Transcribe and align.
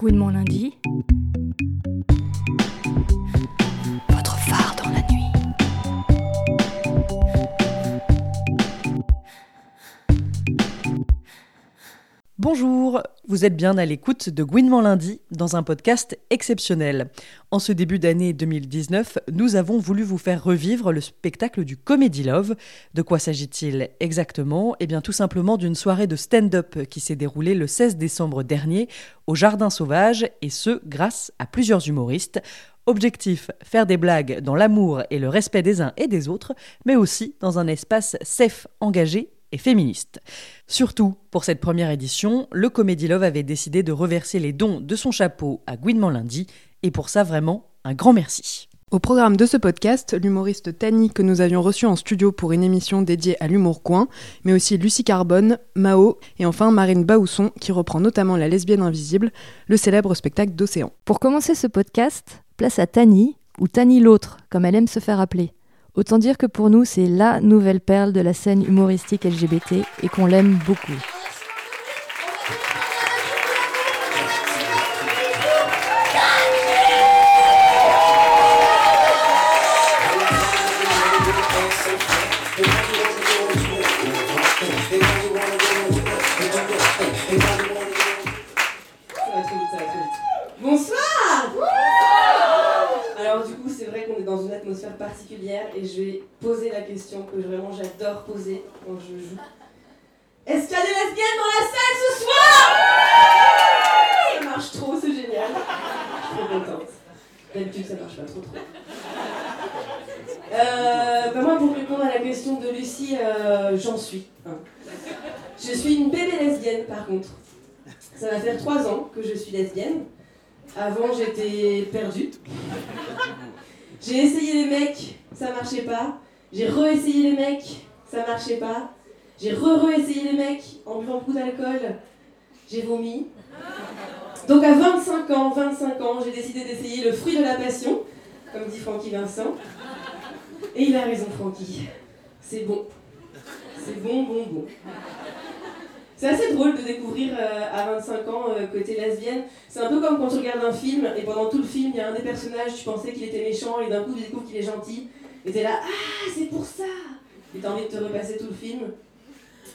Gouinement 0.00 0.30
lundi. 0.30 0.72
Bonjour, 12.52 13.00
vous 13.28 13.44
êtes 13.44 13.54
bien 13.54 13.78
à 13.78 13.84
l'écoute 13.84 14.28
de 14.28 14.42
Gouinement 14.42 14.80
lundi 14.80 15.20
dans 15.30 15.54
un 15.54 15.62
podcast 15.62 16.18
exceptionnel. 16.30 17.08
En 17.52 17.60
ce 17.60 17.70
début 17.70 18.00
d'année 18.00 18.32
2019, 18.32 19.18
nous 19.32 19.54
avons 19.54 19.78
voulu 19.78 20.02
vous 20.02 20.18
faire 20.18 20.42
revivre 20.42 20.90
le 20.90 21.00
spectacle 21.00 21.64
du 21.64 21.76
Comedy 21.76 22.24
Love. 22.24 22.56
De 22.94 23.02
quoi 23.02 23.20
s'agit-il 23.20 23.90
exactement? 24.00 24.74
Eh 24.80 24.88
bien 24.88 25.00
tout 25.00 25.12
simplement 25.12 25.58
d'une 25.58 25.76
soirée 25.76 26.08
de 26.08 26.16
stand-up 26.16 26.88
qui 26.88 26.98
s'est 26.98 27.14
déroulée 27.14 27.54
le 27.54 27.68
16 27.68 27.96
décembre 27.98 28.42
dernier 28.42 28.88
au 29.28 29.36
Jardin 29.36 29.70
Sauvage 29.70 30.28
et 30.42 30.50
ce 30.50 30.80
grâce 30.84 31.30
à 31.38 31.46
plusieurs 31.46 31.86
humoristes. 31.86 32.42
Objectif, 32.86 33.52
faire 33.62 33.86
des 33.86 33.96
blagues 33.96 34.40
dans 34.40 34.56
l'amour 34.56 35.04
et 35.10 35.20
le 35.20 35.28
respect 35.28 35.62
des 35.62 35.80
uns 35.82 35.92
et 35.96 36.08
des 36.08 36.28
autres, 36.28 36.52
mais 36.84 36.96
aussi 36.96 37.36
dans 37.38 37.60
un 37.60 37.68
espace 37.68 38.16
safe, 38.22 38.66
engagé 38.80 39.30
et 39.52 39.58
féministe. 39.58 40.20
Surtout, 40.66 41.16
pour 41.30 41.44
cette 41.44 41.60
première 41.60 41.90
édition, 41.90 42.48
le 42.52 42.68
Comedy 42.70 43.08
Love 43.08 43.22
avait 43.22 43.42
décidé 43.42 43.82
de 43.82 43.92
reverser 43.92 44.38
les 44.38 44.52
dons 44.52 44.80
de 44.80 44.96
son 44.96 45.10
chapeau 45.10 45.62
à 45.66 45.76
Gouinement 45.76 46.10
Lundi, 46.10 46.46
et 46.82 46.90
pour 46.90 47.08
ça 47.08 47.24
vraiment, 47.24 47.70
un 47.84 47.94
grand 47.94 48.12
merci. 48.12 48.68
Au 48.90 48.98
programme 48.98 49.36
de 49.36 49.46
ce 49.46 49.56
podcast, 49.56 50.16
l'humoriste 50.20 50.76
Tani 50.76 51.10
que 51.10 51.22
nous 51.22 51.40
avions 51.40 51.62
reçu 51.62 51.86
en 51.86 51.94
studio 51.94 52.32
pour 52.32 52.50
une 52.50 52.64
émission 52.64 53.02
dédiée 53.02 53.40
à 53.40 53.46
l'humour 53.46 53.84
coin, 53.84 54.08
mais 54.42 54.52
aussi 54.52 54.78
Lucie 54.78 55.04
Carbone, 55.04 55.58
Mao 55.76 56.18
et 56.40 56.46
enfin 56.46 56.72
Marine 56.72 57.04
Baousson 57.04 57.52
qui 57.60 57.70
reprend 57.70 58.00
notamment 58.00 58.36
La 58.36 58.48
lesbienne 58.48 58.82
invisible, 58.82 59.30
le 59.68 59.76
célèbre 59.76 60.16
spectacle 60.16 60.54
d'Océan. 60.54 60.92
Pour 61.04 61.20
commencer 61.20 61.54
ce 61.54 61.68
podcast, 61.68 62.42
place 62.56 62.80
à 62.80 62.88
Tani, 62.88 63.36
ou 63.60 63.68
Tani 63.68 64.00
l'autre, 64.00 64.38
comme 64.50 64.64
elle 64.64 64.74
aime 64.74 64.88
se 64.88 64.98
faire 64.98 65.20
appeler. 65.20 65.52
Autant 65.94 66.18
dire 66.18 66.38
que 66.38 66.46
pour 66.46 66.70
nous, 66.70 66.84
c'est 66.84 67.06
la 67.06 67.40
nouvelle 67.40 67.80
perle 67.80 68.12
de 68.12 68.20
la 68.20 68.32
scène 68.32 68.64
humoristique 68.64 69.24
LGBT 69.24 69.84
et 70.02 70.08
qu'on 70.08 70.26
l'aime 70.26 70.58
beaucoup. 70.66 71.19
Et 95.32 95.86
je 95.86 96.02
vais 96.02 96.22
poser 96.40 96.70
la 96.70 96.80
question 96.80 97.22
que 97.22 97.36
vraiment 97.40 97.70
j'adore 97.72 98.24
poser 98.24 98.64
quand 98.84 98.98
je 98.98 99.16
joue. 99.22 99.36
Est-ce 100.46 100.66
qu'il 100.66 100.76
y 100.76 100.80
a 100.80 100.82
des 100.82 100.88
lesbiennes 100.88 101.38
dans 101.38 101.52
la 101.54 101.66
salle 101.70 101.96
ce 102.08 102.10
soir 102.22 102.58
Ça 104.34 104.44
marche 104.44 104.72
trop, 104.72 104.94
c'est 105.00 105.12
génial. 105.12 105.50
Je 105.52 106.26
suis 106.26 106.36
trop 106.36 106.58
contente. 106.58 106.88
D'habitude, 107.54 107.86
ça 107.86 107.94
marche 107.94 108.16
pas 108.16 108.22
trop 108.24 108.40
trop. 108.40 108.56
Euh, 110.52 111.32
bah 111.32 111.40
moi, 111.42 111.56
pour 111.58 111.74
répondre 111.76 112.02
à 112.02 112.08
la 112.08 112.18
question 112.20 112.58
de 112.58 112.68
Lucie, 112.70 113.16
euh, 113.20 113.76
j'en 113.78 113.96
suis. 113.96 114.26
Je 115.56 115.72
suis 115.72 115.94
une 115.94 116.10
bébé 116.10 116.38
lesbienne 116.40 116.86
par 116.86 117.06
contre. 117.06 117.28
Ça 118.16 118.30
va 118.30 118.40
faire 118.40 118.58
trois 118.58 118.86
ans 118.88 119.10
que 119.14 119.22
je 119.22 119.34
suis 119.34 119.52
lesbienne. 119.52 120.06
Avant, 120.76 121.12
j'étais 121.16 121.88
perdue. 121.92 122.30
J'ai 124.00 124.24
essayé 124.24 124.64
les 124.64 124.70
mecs, 124.70 125.18
ça 125.34 125.52
marchait 125.52 125.82
pas. 125.82 126.18
J'ai 126.52 126.68
re-essayé 126.68 127.30
les 127.30 127.36
mecs, 127.36 127.86
ça 128.10 128.26
marchait 128.26 128.56
pas. 128.56 128.92
J'ai 129.40 129.52
re-re-essayé 129.52 130.32
les 130.32 130.38
mecs 130.38 130.64
en 130.86 131.00
buvant 131.00 131.18
beaucoup 131.18 131.32
d'alcool. 131.32 131.96
J'ai 132.70 132.82
vomi. 132.82 133.26
Donc 134.48 134.64
à 134.64 134.74
25 134.74 135.30
ans, 135.30 135.50
25 135.50 136.00
ans, 136.00 136.18
j'ai 136.24 136.32
décidé 136.32 136.64
d'essayer 136.64 137.04
le 137.04 137.12
fruit 137.12 137.36
de 137.36 137.42
la 137.42 137.54
passion, 137.56 138.02
comme 138.52 138.68
dit 138.68 138.78
Francky 138.78 139.10
Vincent. 139.10 139.54
Et 140.74 140.84
il 140.84 140.96
a 140.96 141.02
raison, 141.02 141.26
Francky. 141.38 141.88
C'est 142.40 142.60
bon. 142.60 142.86
C'est 143.84 144.02
bon, 144.02 144.22
bon, 144.24 144.46
bon. 144.50 144.64
C'est 146.20 146.28
assez 146.28 146.52
drôle 146.52 146.76
de 146.76 146.82
découvrir 146.82 147.32
euh, 147.32 147.62
à 147.72 147.94
25 147.94 148.28
ans 148.28 148.44
euh, 148.50 148.66
que 148.66 148.76
t'es 148.84 148.92
lesbienne. 148.94 149.44
C'est 149.70 149.80
un 149.80 149.88
peu 149.88 150.02
comme 150.02 150.18
quand 150.18 150.28
tu 150.28 150.36
regardes 150.36 150.62
un 150.62 150.72
film 150.72 151.08
et 151.16 151.22
pendant 151.22 151.48
tout 151.48 151.56
le 151.56 151.64
film, 151.64 151.92
il 151.94 151.96
y 151.96 152.00
a 152.00 152.10
un 152.10 152.12
des 152.12 152.20
personnages, 152.20 152.74
tu 152.76 152.84
pensais 152.84 153.12
qu'il 153.12 153.24
était 153.24 153.42
méchant 153.42 153.80
et 153.80 153.88
d'un 153.88 154.02
coup 154.02 154.12
tu 154.12 154.20
découvres 154.20 154.44
qu'il 154.44 154.58
est 154.58 154.62
gentil. 154.62 155.08
Et 155.46 155.50
t'es 155.50 155.62
là, 155.62 155.80
ah, 155.82 156.30
c'est 156.34 156.50
pour 156.50 156.62
ça 156.66 156.84
Et 157.56 157.60
t'as 157.60 157.70
envie 157.70 157.84
de 157.84 157.88
te 157.88 157.96
repasser 157.96 158.36
tout 158.36 158.48
le 158.50 158.54
film. 158.54 158.80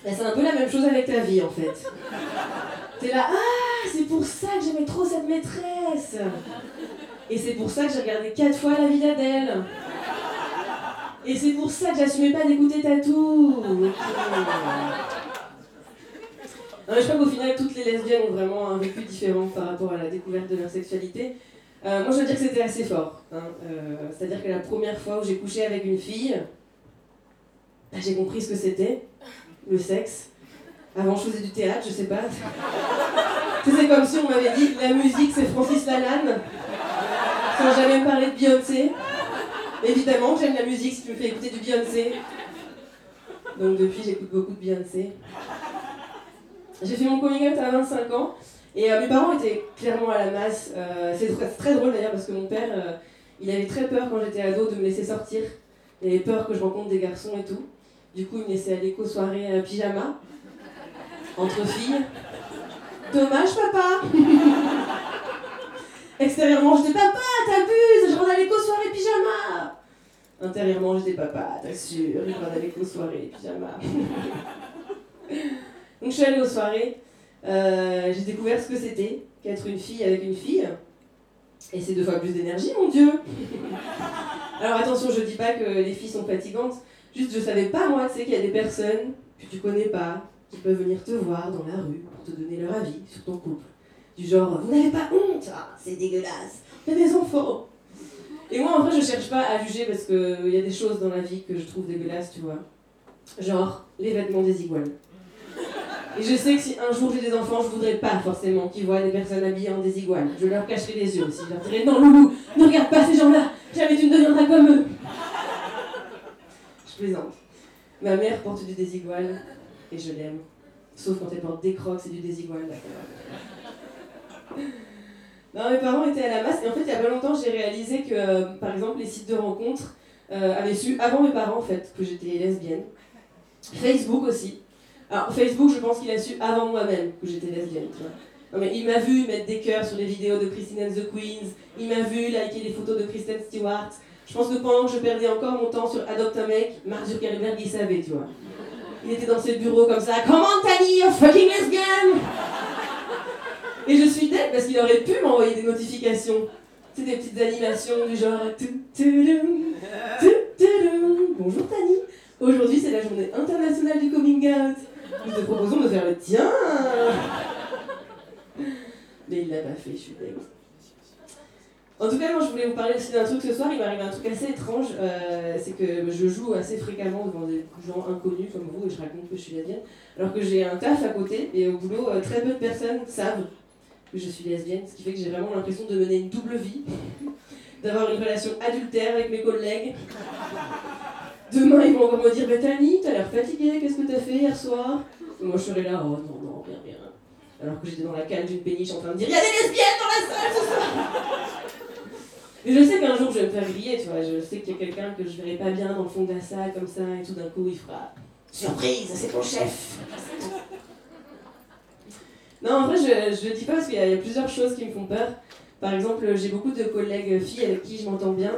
C'est 0.03 0.21
un 0.21 0.31
peu 0.33 0.43
la 0.43 0.53
même 0.53 0.69
chose 0.69 0.85
avec 0.85 1.07
ta 1.07 1.21
vie 1.21 1.41
en 1.41 1.49
fait. 1.49 1.89
T'es 2.99 3.07
là, 3.07 3.25
ah, 3.27 3.87
c'est 3.91 4.03
pour 4.03 4.23
ça 4.23 4.49
que 4.59 4.65
j'aimais 4.65 4.85
trop 4.85 5.03
cette 5.03 5.27
maîtresse 5.27 6.17
Et 7.27 7.39
c'est 7.39 7.53
pour 7.53 7.71
ça 7.71 7.85
que 7.85 7.91
j'ai 7.91 8.01
regardé 8.01 8.33
4 8.33 8.55
fois 8.55 8.73
la 8.79 8.87
vie 8.87 8.99
d'Adèle. 8.99 9.63
Et 11.25 11.35
c'est 11.35 11.53
pour 11.53 11.71
ça 11.71 11.89
que 11.89 11.97
j'assumais 11.97 12.33
pas 12.33 12.45
d'écouter 12.45 12.83
Tatou. 12.83 13.63
Je 16.87 17.01
crois 17.01 17.15
qu'au 17.17 17.29
final, 17.29 17.55
toutes 17.55 17.75
les 17.75 17.83
lesbiennes 17.83 18.21
ont 18.29 18.33
vraiment 18.33 18.69
un 18.69 18.77
vécu 18.77 19.01
différent 19.01 19.47
par 19.47 19.67
rapport 19.69 19.93
à 19.93 19.97
la 19.97 20.09
découverte 20.09 20.47
de 20.49 20.57
leur 20.57 20.69
sexualité. 20.69 21.35
Euh, 21.85 22.03
moi, 22.03 22.11
je 22.11 22.17
veux 22.19 22.25
dire 22.25 22.35
que 22.35 22.41
c'était 22.41 22.61
assez 22.61 22.83
fort. 22.83 23.21
hein. 23.31 23.43
Euh, 23.65 23.95
C'est-à-dire 24.17 24.43
que 24.43 24.49
la 24.49 24.59
première 24.59 24.97
fois 24.99 25.21
où 25.21 25.25
j'ai 25.25 25.37
couché 25.37 25.65
avec 25.65 25.83
une 25.85 25.97
fille, 25.97 26.35
bah, 27.91 27.97
j'ai 28.03 28.15
compris 28.15 28.41
ce 28.41 28.49
que 28.49 28.55
c'était, 28.55 29.01
le 29.69 29.77
sexe. 29.77 30.29
Avant, 30.95 31.15
je 31.15 31.29
faisais 31.29 31.43
du 31.43 31.49
théâtre, 31.51 31.85
je 31.85 31.91
sais 31.91 32.05
pas. 32.05 32.21
C'est 33.65 33.87
comme 33.87 34.05
si 34.05 34.17
on 34.19 34.29
m'avait 34.29 34.55
dit 34.55 34.75
la 34.79 34.93
musique, 34.93 35.31
c'est 35.33 35.45
Francis 35.45 35.85
Lalanne, 35.87 36.39
sans 37.57 37.81
jamais 37.81 37.99
me 37.99 38.05
parler 38.05 38.27
de 38.27 38.31
Beyoncé. 38.37 38.91
Évidemment, 39.83 40.37
j'aime 40.39 40.53
la 40.53 40.65
musique 40.65 40.93
si 40.93 41.01
tu 41.03 41.11
me 41.11 41.15
fais 41.15 41.27
écouter 41.27 41.49
du 41.49 41.59
Beyoncé. 41.59 42.13
Donc, 43.59 43.77
depuis, 43.77 44.03
j'écoute 44.03 44.29
beaucoup 44.31 44.51
de 44.53 44.59
Beyoncé. 44.59 45.11
J'ai 46.81 46.95
fait 46.95 47.05
mon 47.05 47.19
coming 47.19 47.47
out 47.49 47.57
à 47.57 47.71
25 47.71 48.11
ans 48.13 48.35
et 48.75 48.91
euh, 48.91 48.99
mes 48.99 49.07
parents 49.07 49.31
étaient 49.37 49.63
clairement 49.77 50.09
à 50.09 50.25
la 50.25 50.31
masse. 50.31 50.71
Euh, 50.75 51.15
c'est 51.17 51.33
très, 51.57 51.75
drôle 51.75 51.93
d'ailleurs 51.93 52.11
parce 52.11 52.25
que 52.25 52.33
mon 52.33 52.45
père, 52.47 52.69
euh, 52.71 52.91
il 53.39 53.49
avait 53.49 53.65
très 53.65 53.87
peur 53.87 54.09
quand 54.09 54.19
j'étais 54.23 54.41
ado 54.41 54.69
de 54.69 54.75
me 54.75 54.81
laisser 54.81 55.05
sortir. 55.05 55.43
Il 56.01 56.09
avait 56.09 56.19
peur 56.19 56.45
que 56.45 56.53
je 56.53 56.61
rencontre 56.61 56.89
des 56.89 56.99
garçons 56.99 57.37
et 57.39 57.45
tout. 57.45 57.65
Du 58.13 58.25
coup, 58.25 58.37
il 58.39 58.43
me 58.43 58.49
laissait 58.49 58.77
aller 58.77 58.91
qu'aux 58.93 59.05
soirées 59.05 59.61
pyjama, 59.63 60.19
entre 61.37 61.65
filles. 61.67 62.01
Dommage, 63.13 63.55
papa 63.55 64.01
Extérieurement, 66.19 66.77
j'étais 66.77 66.93
papa, 66.93 67.19
t'abuses, 67.45 68.11
je 68.11 68.17
rentre 68.17 68.31
aller 68.31 68.47
qu'aux 68.47 68.59
soirées 68.59 68.89
pyjama 68.91 69.79
Intérieurement, 70.41 70.97
j'étais 70.97 71.13
papa, 71.13 71.59
t'assures, 71.61 72.21
je 72.27 72.33
rentre 72.33 72.51
aller 72.55 72.69
qu'aux 72.69 72.85
soirées 72.85 73.31
pyjama. 73.33 73.77
Donc 76.05 76.11
je 76.11 76.17
suis 76.17 76.25
allée 76.27 76.39
aux 76.39 76.45
soirées, 76.45 76.97
euh, 77.47 78.13
j'ai 78.13 78.21
découvert 78.21 78.61
ce 78.61 78.69
que 78.69 78.75
c'était 78.75 79.23
qu'être 79.41 79.65
une 79.65 79.79
fille 79.79 80.03
avec 80.03 80.23
une 80.23 80.35
fille. 80.35 80.69
Et 81.73 81.81
c'est 81.81 81.93
deux 81.93 82.03
fois 82.03 82.19
plus 82.19 82.29
d'énergie, 82.29 82.73
mon 82.79 82.89
Dieu 82.89 83.11
Alors 84.61 84.77
attention, 84.81 85.09
je 85.09 85.21
dis 85.21 85.33
pas 85.33 85.53
que 85.53 85.63
les 85.63 85.93
filles 85.93 86.09
sont 86.09 86.23
fatigantes, 86.23 86.75
juste 87.15 87.33
je 87.33 87.39
savais 87.39 87.69
pas 87.69 87.89
moi, 87.89 88.07
tu 88.07 88.19
sais, 88.19 88.25
qu'il 88.25 88.35
y 88.35 88.37
a 88.37 88.41
des 88.41 88.49
personnes 88.49 89.13
que 89.39 89.47
tu 89.47 89.57
connais 89.57 89.85
pas, 89.85 90.21
qui 90.51 90.57
peuvent 90.57 90.77
venir 90.77 91.03
te 91.03 91.13
voir 91.13 91.51
dans 91.51 91.65
la 91.65 91.81
rue 91.81 92.03
pour 92.03 92.23
te 92.23 92.39
donner 92.39 92.57
leur 92.57 92.75
avis 92.75 92.99
sur 93.11 93.23
ton 93.23 93.37
couple. 93.37 93.65
Du 94.15 94.27
genre, 94.27 94.61
vous 94.61 94.71
n'avez 94.71 94.91
pas 94.91 95.09
honte 95.11 95.49
Ah, 95.51 95.69
c'est 95.83 95.95
dégueulasse 95.95 96.61
Il 96.87 96.93
y 96.93 97.01
a 97.01 97.07
des 97.07 97.15
enfants 97.15 97.67
Et 98.51 98.59
moi, 98.59 98.77
en 98.77 98.83
vrai, 98.83 99.01
je 99.01 99.03
cherche 99.03 99.27
pas 99.27 99.41
à 99.41 99.65
juger 99.65 99.85
parce 99.85 100.03
qu'il 100.03 100.49
y 100.53 100.57
a 100.57 100.61
des 100.61 100.71
choses 100.71 100.99
dans 100.99 101.09
la 101.09 101.21
vie 101.21 101.41
que 101.41 101.57
je 101.57 101.65
trouve 101.65 101.87
dégueulasses, 101.87 102.31
tu 102.31 102.41
vois. 102.41 102.59
Genre, 103.39 103.87
les 103.97 104.13
vêtements 104.13 104.43
des 104.43 104.61
iguales. 104.61 104.91
Et 106.17 106.23
je 106.23 106.35
sais 106.35 106.55
que 106.55 106.61
si 106.61 106.77
un 106.79 106.93
jour 106.93 107.11
j'ai 107.13 107.29
des 107.29 107.33
enfants, 107.33 107.61
je 107.61 107.67
voudrais 107.67 107.95
pas 107.95 108.19
forcément 108.19 108.69
qu'ils 108.69 108.85
voient 108.85 109.01
des 109.01 109.11
personnes 109.11 109.43
habillées 109.43 109.69
en 109.69 109.81
désigual. 109.81 110.27
Je 110.39 110.47
leur 110.47 110.65
cacherai 110.65 110.93
les 110.93 111.17
yeux 111.17 111.25
aussi. 111.25 111.41
Je 111.49 111.53
leur 111.53 111.63
dirais 111.63 111.83
non, 111.85 111.99
loulou, 111.99 112.33
ne 112.55 112.65
regarde 112.65 112.89
pas 112.89 113.05
ces 113.05 113.17
gens-là, 113.17 113.51
jamais 113.75 113.97
tu 113.97 114.07
ne 114.07 114.15
deviendras 114.15 114.45
comme 114.45 114.69
eux. 114.69 114.85
Je 116.87 117.03
plaisante. 117.03 117.33
Ma 118.01 118.15
mère 118.15 118.41
porte 118.41 118.65
du 118.65 118.73
désigual 118.73 119.41
et 119.91 119.97
je 119.97 120.13
l'aime. 120.13 120.39
Sauf 120.95 121.19
quand 121.19 121.27
elle 121.31 121.41
porte 121.41 121.61
des 121.61 121.73
crocs, 121.73 121.99
c'est 122.01 122.11
du 122.11 122.19
désigual. 122.19 122.65
Non, 125.53 125.69
mes 125.69 125.77
parents 125.77 126.09
étaient 126.09 126.25
à 126.25 126.37
la 126.37 126.43
masse 126.43 126.63
et 126.63 126.69
en 126.69 126.73
fait, 126.73 126.81
il 126.81 126.87
y 126.87 126.91
a 126.91 126.99
pas 126.99 127.09
longtemps, 127.09 127.33
j'ai 127.33 127.51
réalisé 127.51 128.03
que, 128.03 128.13
euh, 128.13 128.45
par 128.59 128.73
exemple, 128.73 128.99
les 128.99 129.05
sites 129.05 129.29
de 129.29 129.35
rencontres 129.35 129.95
euh, 130.31 130.57
avaient 130.57 130.73
su, 130.73 130.99
avant 130.99 131.23
mes 131.23 131.31
parents 131.31 131.59
en 131.59 131.61
fait, 131.61 131.93
que 131.97 132.03
j'étais 132.03 132.37
lesbienne. 132.37 132.83
Facebook 133.61 134.27
aussi. 134.27 134.59
Alors, 135.09 135.31
Facebook, 135.31 135.71
je 135.73 135.79
pense 135.79 135.99
qu'il 135.99 136.09
a 136.11 136.17
su 136.17 136.33
avant 136.39 136.67
moi-même 136.67 137.11
que 137.21 137.27
j'étais 137.27 137.47
lesbienne, 137.47 137.87
tu 137.95 138.01
vois. 138.01 138.59
mais 138.59 138.75
il 138.75 138.85
m'a 138.85 138.99
vu 138.99 139.27
mettre 139.27 139.45
des 139.45 139.59
cœurs 139.59 139.85
sur 139.85 139.97
les 139.97 140.05
vidéos 140.05 140.39
de 140.39 140.47
Christine 140.47 140.79
and 140.83 140.93
the 140.93 141.11
Queens, 141.11 141.49
il 141.79 141.87
m'a 141.87 142.01
vu 142.01 142.31
liker 142.31 142.61
les 142.63 142.71
photos 142.71 142.97
de 142.97 143.03
Kristen 143.03 143.37
Stewart. 143.47 143.91
Je 144.27 144.33
pense 144.33 144.47
que 144.47 144.55
pendant 144.55 144.85
que 144.87 144.93
je 144.93 144.97
perdais 144.97 145.27
encore 145.27 145.51
mon 145.51 145.69
temps 145.69 145.87
sur 145.87 146.01
Adopt 146.09 146.37
un 146.37 146.47
mec, 146.47 146.81
Mark 146.85 147.05
Zuckerberg 147.05 147.55
il 147.59 147.69
savait, 147.69 148.01
tu 148.01 148.11
vois. 148.11 148.27
Il 149.05 149.11
était 149.11 149.27
dans 149.27 149.39
ses 149.39 149.57
bureaux 149.57 149.85
comme 149.85 149.99
ça, 149.99 150.13
Comment 150.25 150.61
Tani, 150.63 150.97
you're 150.97 151.11
fucking 151.11 151.47
lesbian? 151.49 152.19
Et 153.87 153.97
je 153.97 154.09
suis 154.09 154.29
dead 154.29 154.51
parce 154.51 154.65
qu'il 154.65 154.79
aurait 154.79 155.03
pu 155.03 155.11
m'envoyer 155.23 155.53
des 155.53 155.63
notifications. 155.63 156.47
C'est 156.95 157.03
des 157.03 157.17
petites 157.17 157.39
animations 157.39 158.07
du 158.07 158.15
genre 158.15 158.39
Bonjour 161.37 161.67
Tani, 161.67 161.97
aujourd'hui 162.39 162.79
c'est 162.79 162.91
la 162.91 163.01
journée 163.03 163.29
internationale 163.35 163.99
du 163.99 164.09
coming 164.09 164.47
out. 164.49 164.77
Nous 165.25 165.31
te 165.31 165.41
proposons 165.41 165.81
de 165.81 165.87
faire 165.87 166.05
le 166.05 166.15
tien. 166.15 166.49
Mais 169.27 169.41
il 169.41 169.49
l'a 169.49 169.57
pas 169.57 169.73
fait, 169.73 169.91
je 169.91 169.97
suis 169.97 170.13
dingue. 170.13 170.37
En 171.97 172.09
tout 172.09 172.19
cas, 172.19 172.33
moi 172.33 172.41
je 172.41 172.51
voulais 172.51 172.67
vous 172.67 172.73
parler 172.73 172.95
aussi 172.95 173.13
d'un 173.13 173.23
truc 173.23 173.41
ce 173.41 173.53
soir. 173.53 173.69
Il 173.71 173.79
m'arrive 173.79 174.01
un 174.01 174.09
truc 174.09 174.25
assez 174.25 174.49
étrange. 174.49 174.87
Euh, 174.99 175.57
c'est 175.61 175.77
que 175.77 176.11
je 176.11 176.27
joue 176.27 176.53
assez 176.53 176.77
fréquemment 176.77 177.25
devant 177.25 177.47
des 177.47 177.65
gens 177.87 178.05
inconnus 178.09 178.49
comme 178.51 178.69
vous 178.73 178.85
et 178.85 178.89
je 178.89 178.97
raconte 178.97 179.29
que 179.29 179.35
je 179.37 179.41
suis 179.41 179.55
lesbienne. 179.55 179.79
Alors 180.19 180.33
que 180.33 180.41
j'ai 180.41 180.65
un 180.65 180.75
taf 180.75 181.03
à 181.03 181.09
côté 181.09 181.49
et 181.53 181.67
au 181.67 181.77
boulot, 181.77 182.09
euh, 182.09 182.21
très 182.21 182.41
peu 182.41 182.49
de 182.49 182.55
personnes 182.55 182.99
savent 183.07 183.45
que 184.11 184.17
je 184.17 184.29
suis 184.29 184.49
lesbienne. 184.49 184.81
Ce 184.87 184.95
qui 184.95 185.03
fait 185.03 185.13
que 185.13 185.19
j'ai 185.19 185.29
vraiment 185.29 185.55
l'impression 185.55 185.85
de 185.89 185.97
mener 185.97 186.15
une 186.15 186.29
double 186.29 186.57
vie, 186.57 186.81
d'avoir 187.81 188.11
une 188.11 188.19
relation 188.19 188.51
adultère 188.59 189.13
avec 189.13 189.29
mes 189.29 189.41
collègues. 189.41 189.95
Demain, 191.53 191.85
ils 191.85 191.93
vont 191.93 192.05
encore 192.05 192.23
me 192.23 192.33
dire 192.33 192.47
Bethany, 192.47 193.01
t'as 193.03 193.11
l'air 193.11 193.29
fatiguée, 193.29 193.79
qu'est-ce 193.79 193.95
que 193.95 194.07
t'as 194.07 194.19
fait 194.19 194.33
hier 194.33 194.55
soir? 194.55 195.03
Moi 195.41 195.57
je 195.57 195.61
serai 195.61 195.83
là, 195.83 196.01
oh 196.03 196.09
non, 196.09 196.39
non, 196.41 196.63
rien, 196.65 196.77
rien. 196.83 196.95
Alors 197.61 197.79
que 197.81 197.87
j'étais 197.87 198.03
dans 198.03 198.13
la 198.13 198.21
cale 198.21 198.45
d'une 198.45 198.59
péniche 198.59 198.91
en 198.91 198.99
train 198.99 199.11
de 199.11 199.17
dire 199.17 199.29
Y'a 199.29 199.41
des 199.41 199.63
lesbiennes 199.63 199.99
dans 199.99 200.07
la 200.07 200.35
salle 200.35 200.51
ce 200.55 200.61
Mais 202.65 202.73
je 202.73 202.83
sais 202.83 202.99
qu'un 202.99 203.15
jour 203.15 203.31
je 203.31 203.39
vais 203.39 203.45
me 203.45 203.51
faire 203.51 203.69
griller, 203.69 203.97
tu 203.97 204.09
vois. 204.09 204.21
Je 204.21 204.41
sais 204.41 204.59
qu'il 204.59 204.73
y 204.73 204.75
a 204.75 204.79
quelqu'un 204.85 205.13
que 205.17 205.23
je 205.23 205.41
verrai 205.41 205.57
pas 205.57 205.71
bien 205.71 205.93
dans 205.93 206.03
le 206.03 206.09
fond 206.09 206.23
de 206.23 206.33
la 206.33 206.41
salle 206.41 206.73
comme 206.73 206.87
ça, 206.87 207.01
et 207.21 207.25
tout 207.25 207.33
d'un 207.33 207.49
coup 207.49 207.67
il 207.67 207.77
fera 207.77 208.13
Surprise, 208.51 209.11
c'est 209.13 209.27
ton 209.27 209.43
chef 209.43 209.97
Non, 212.61 212.71
en 212.71 212.87
vrai, 212.87 212.95
je, 212.95 213.35
je 213.35 213.49
le 213.49 213.55
dis 213.55 213.65
pas 213.65 213.73
parce 213.73 213.87
qu'il 213.87 213.99
y, 213.99 214.13
a 214.13 214.17
plusieurs 214.17 214.49
choses 214.49 214.75
qui 214.75 214.85
me 214.85 214.91
font 214.91 215.05
peur. 215.05 215.27
Par 215.79 215.93
exemple, 215.93 216.25
j'ai 216.35 216.49
beaucoup 216.49 216.71
de 216.71 216.83
collègues 216.85 217.43
filles 217.43 217.65
avec 217.65 217.83
qui 217.83 217.97
je 217.97 218.09
m'entends 218.09 218.31
bien. 218.31 218.53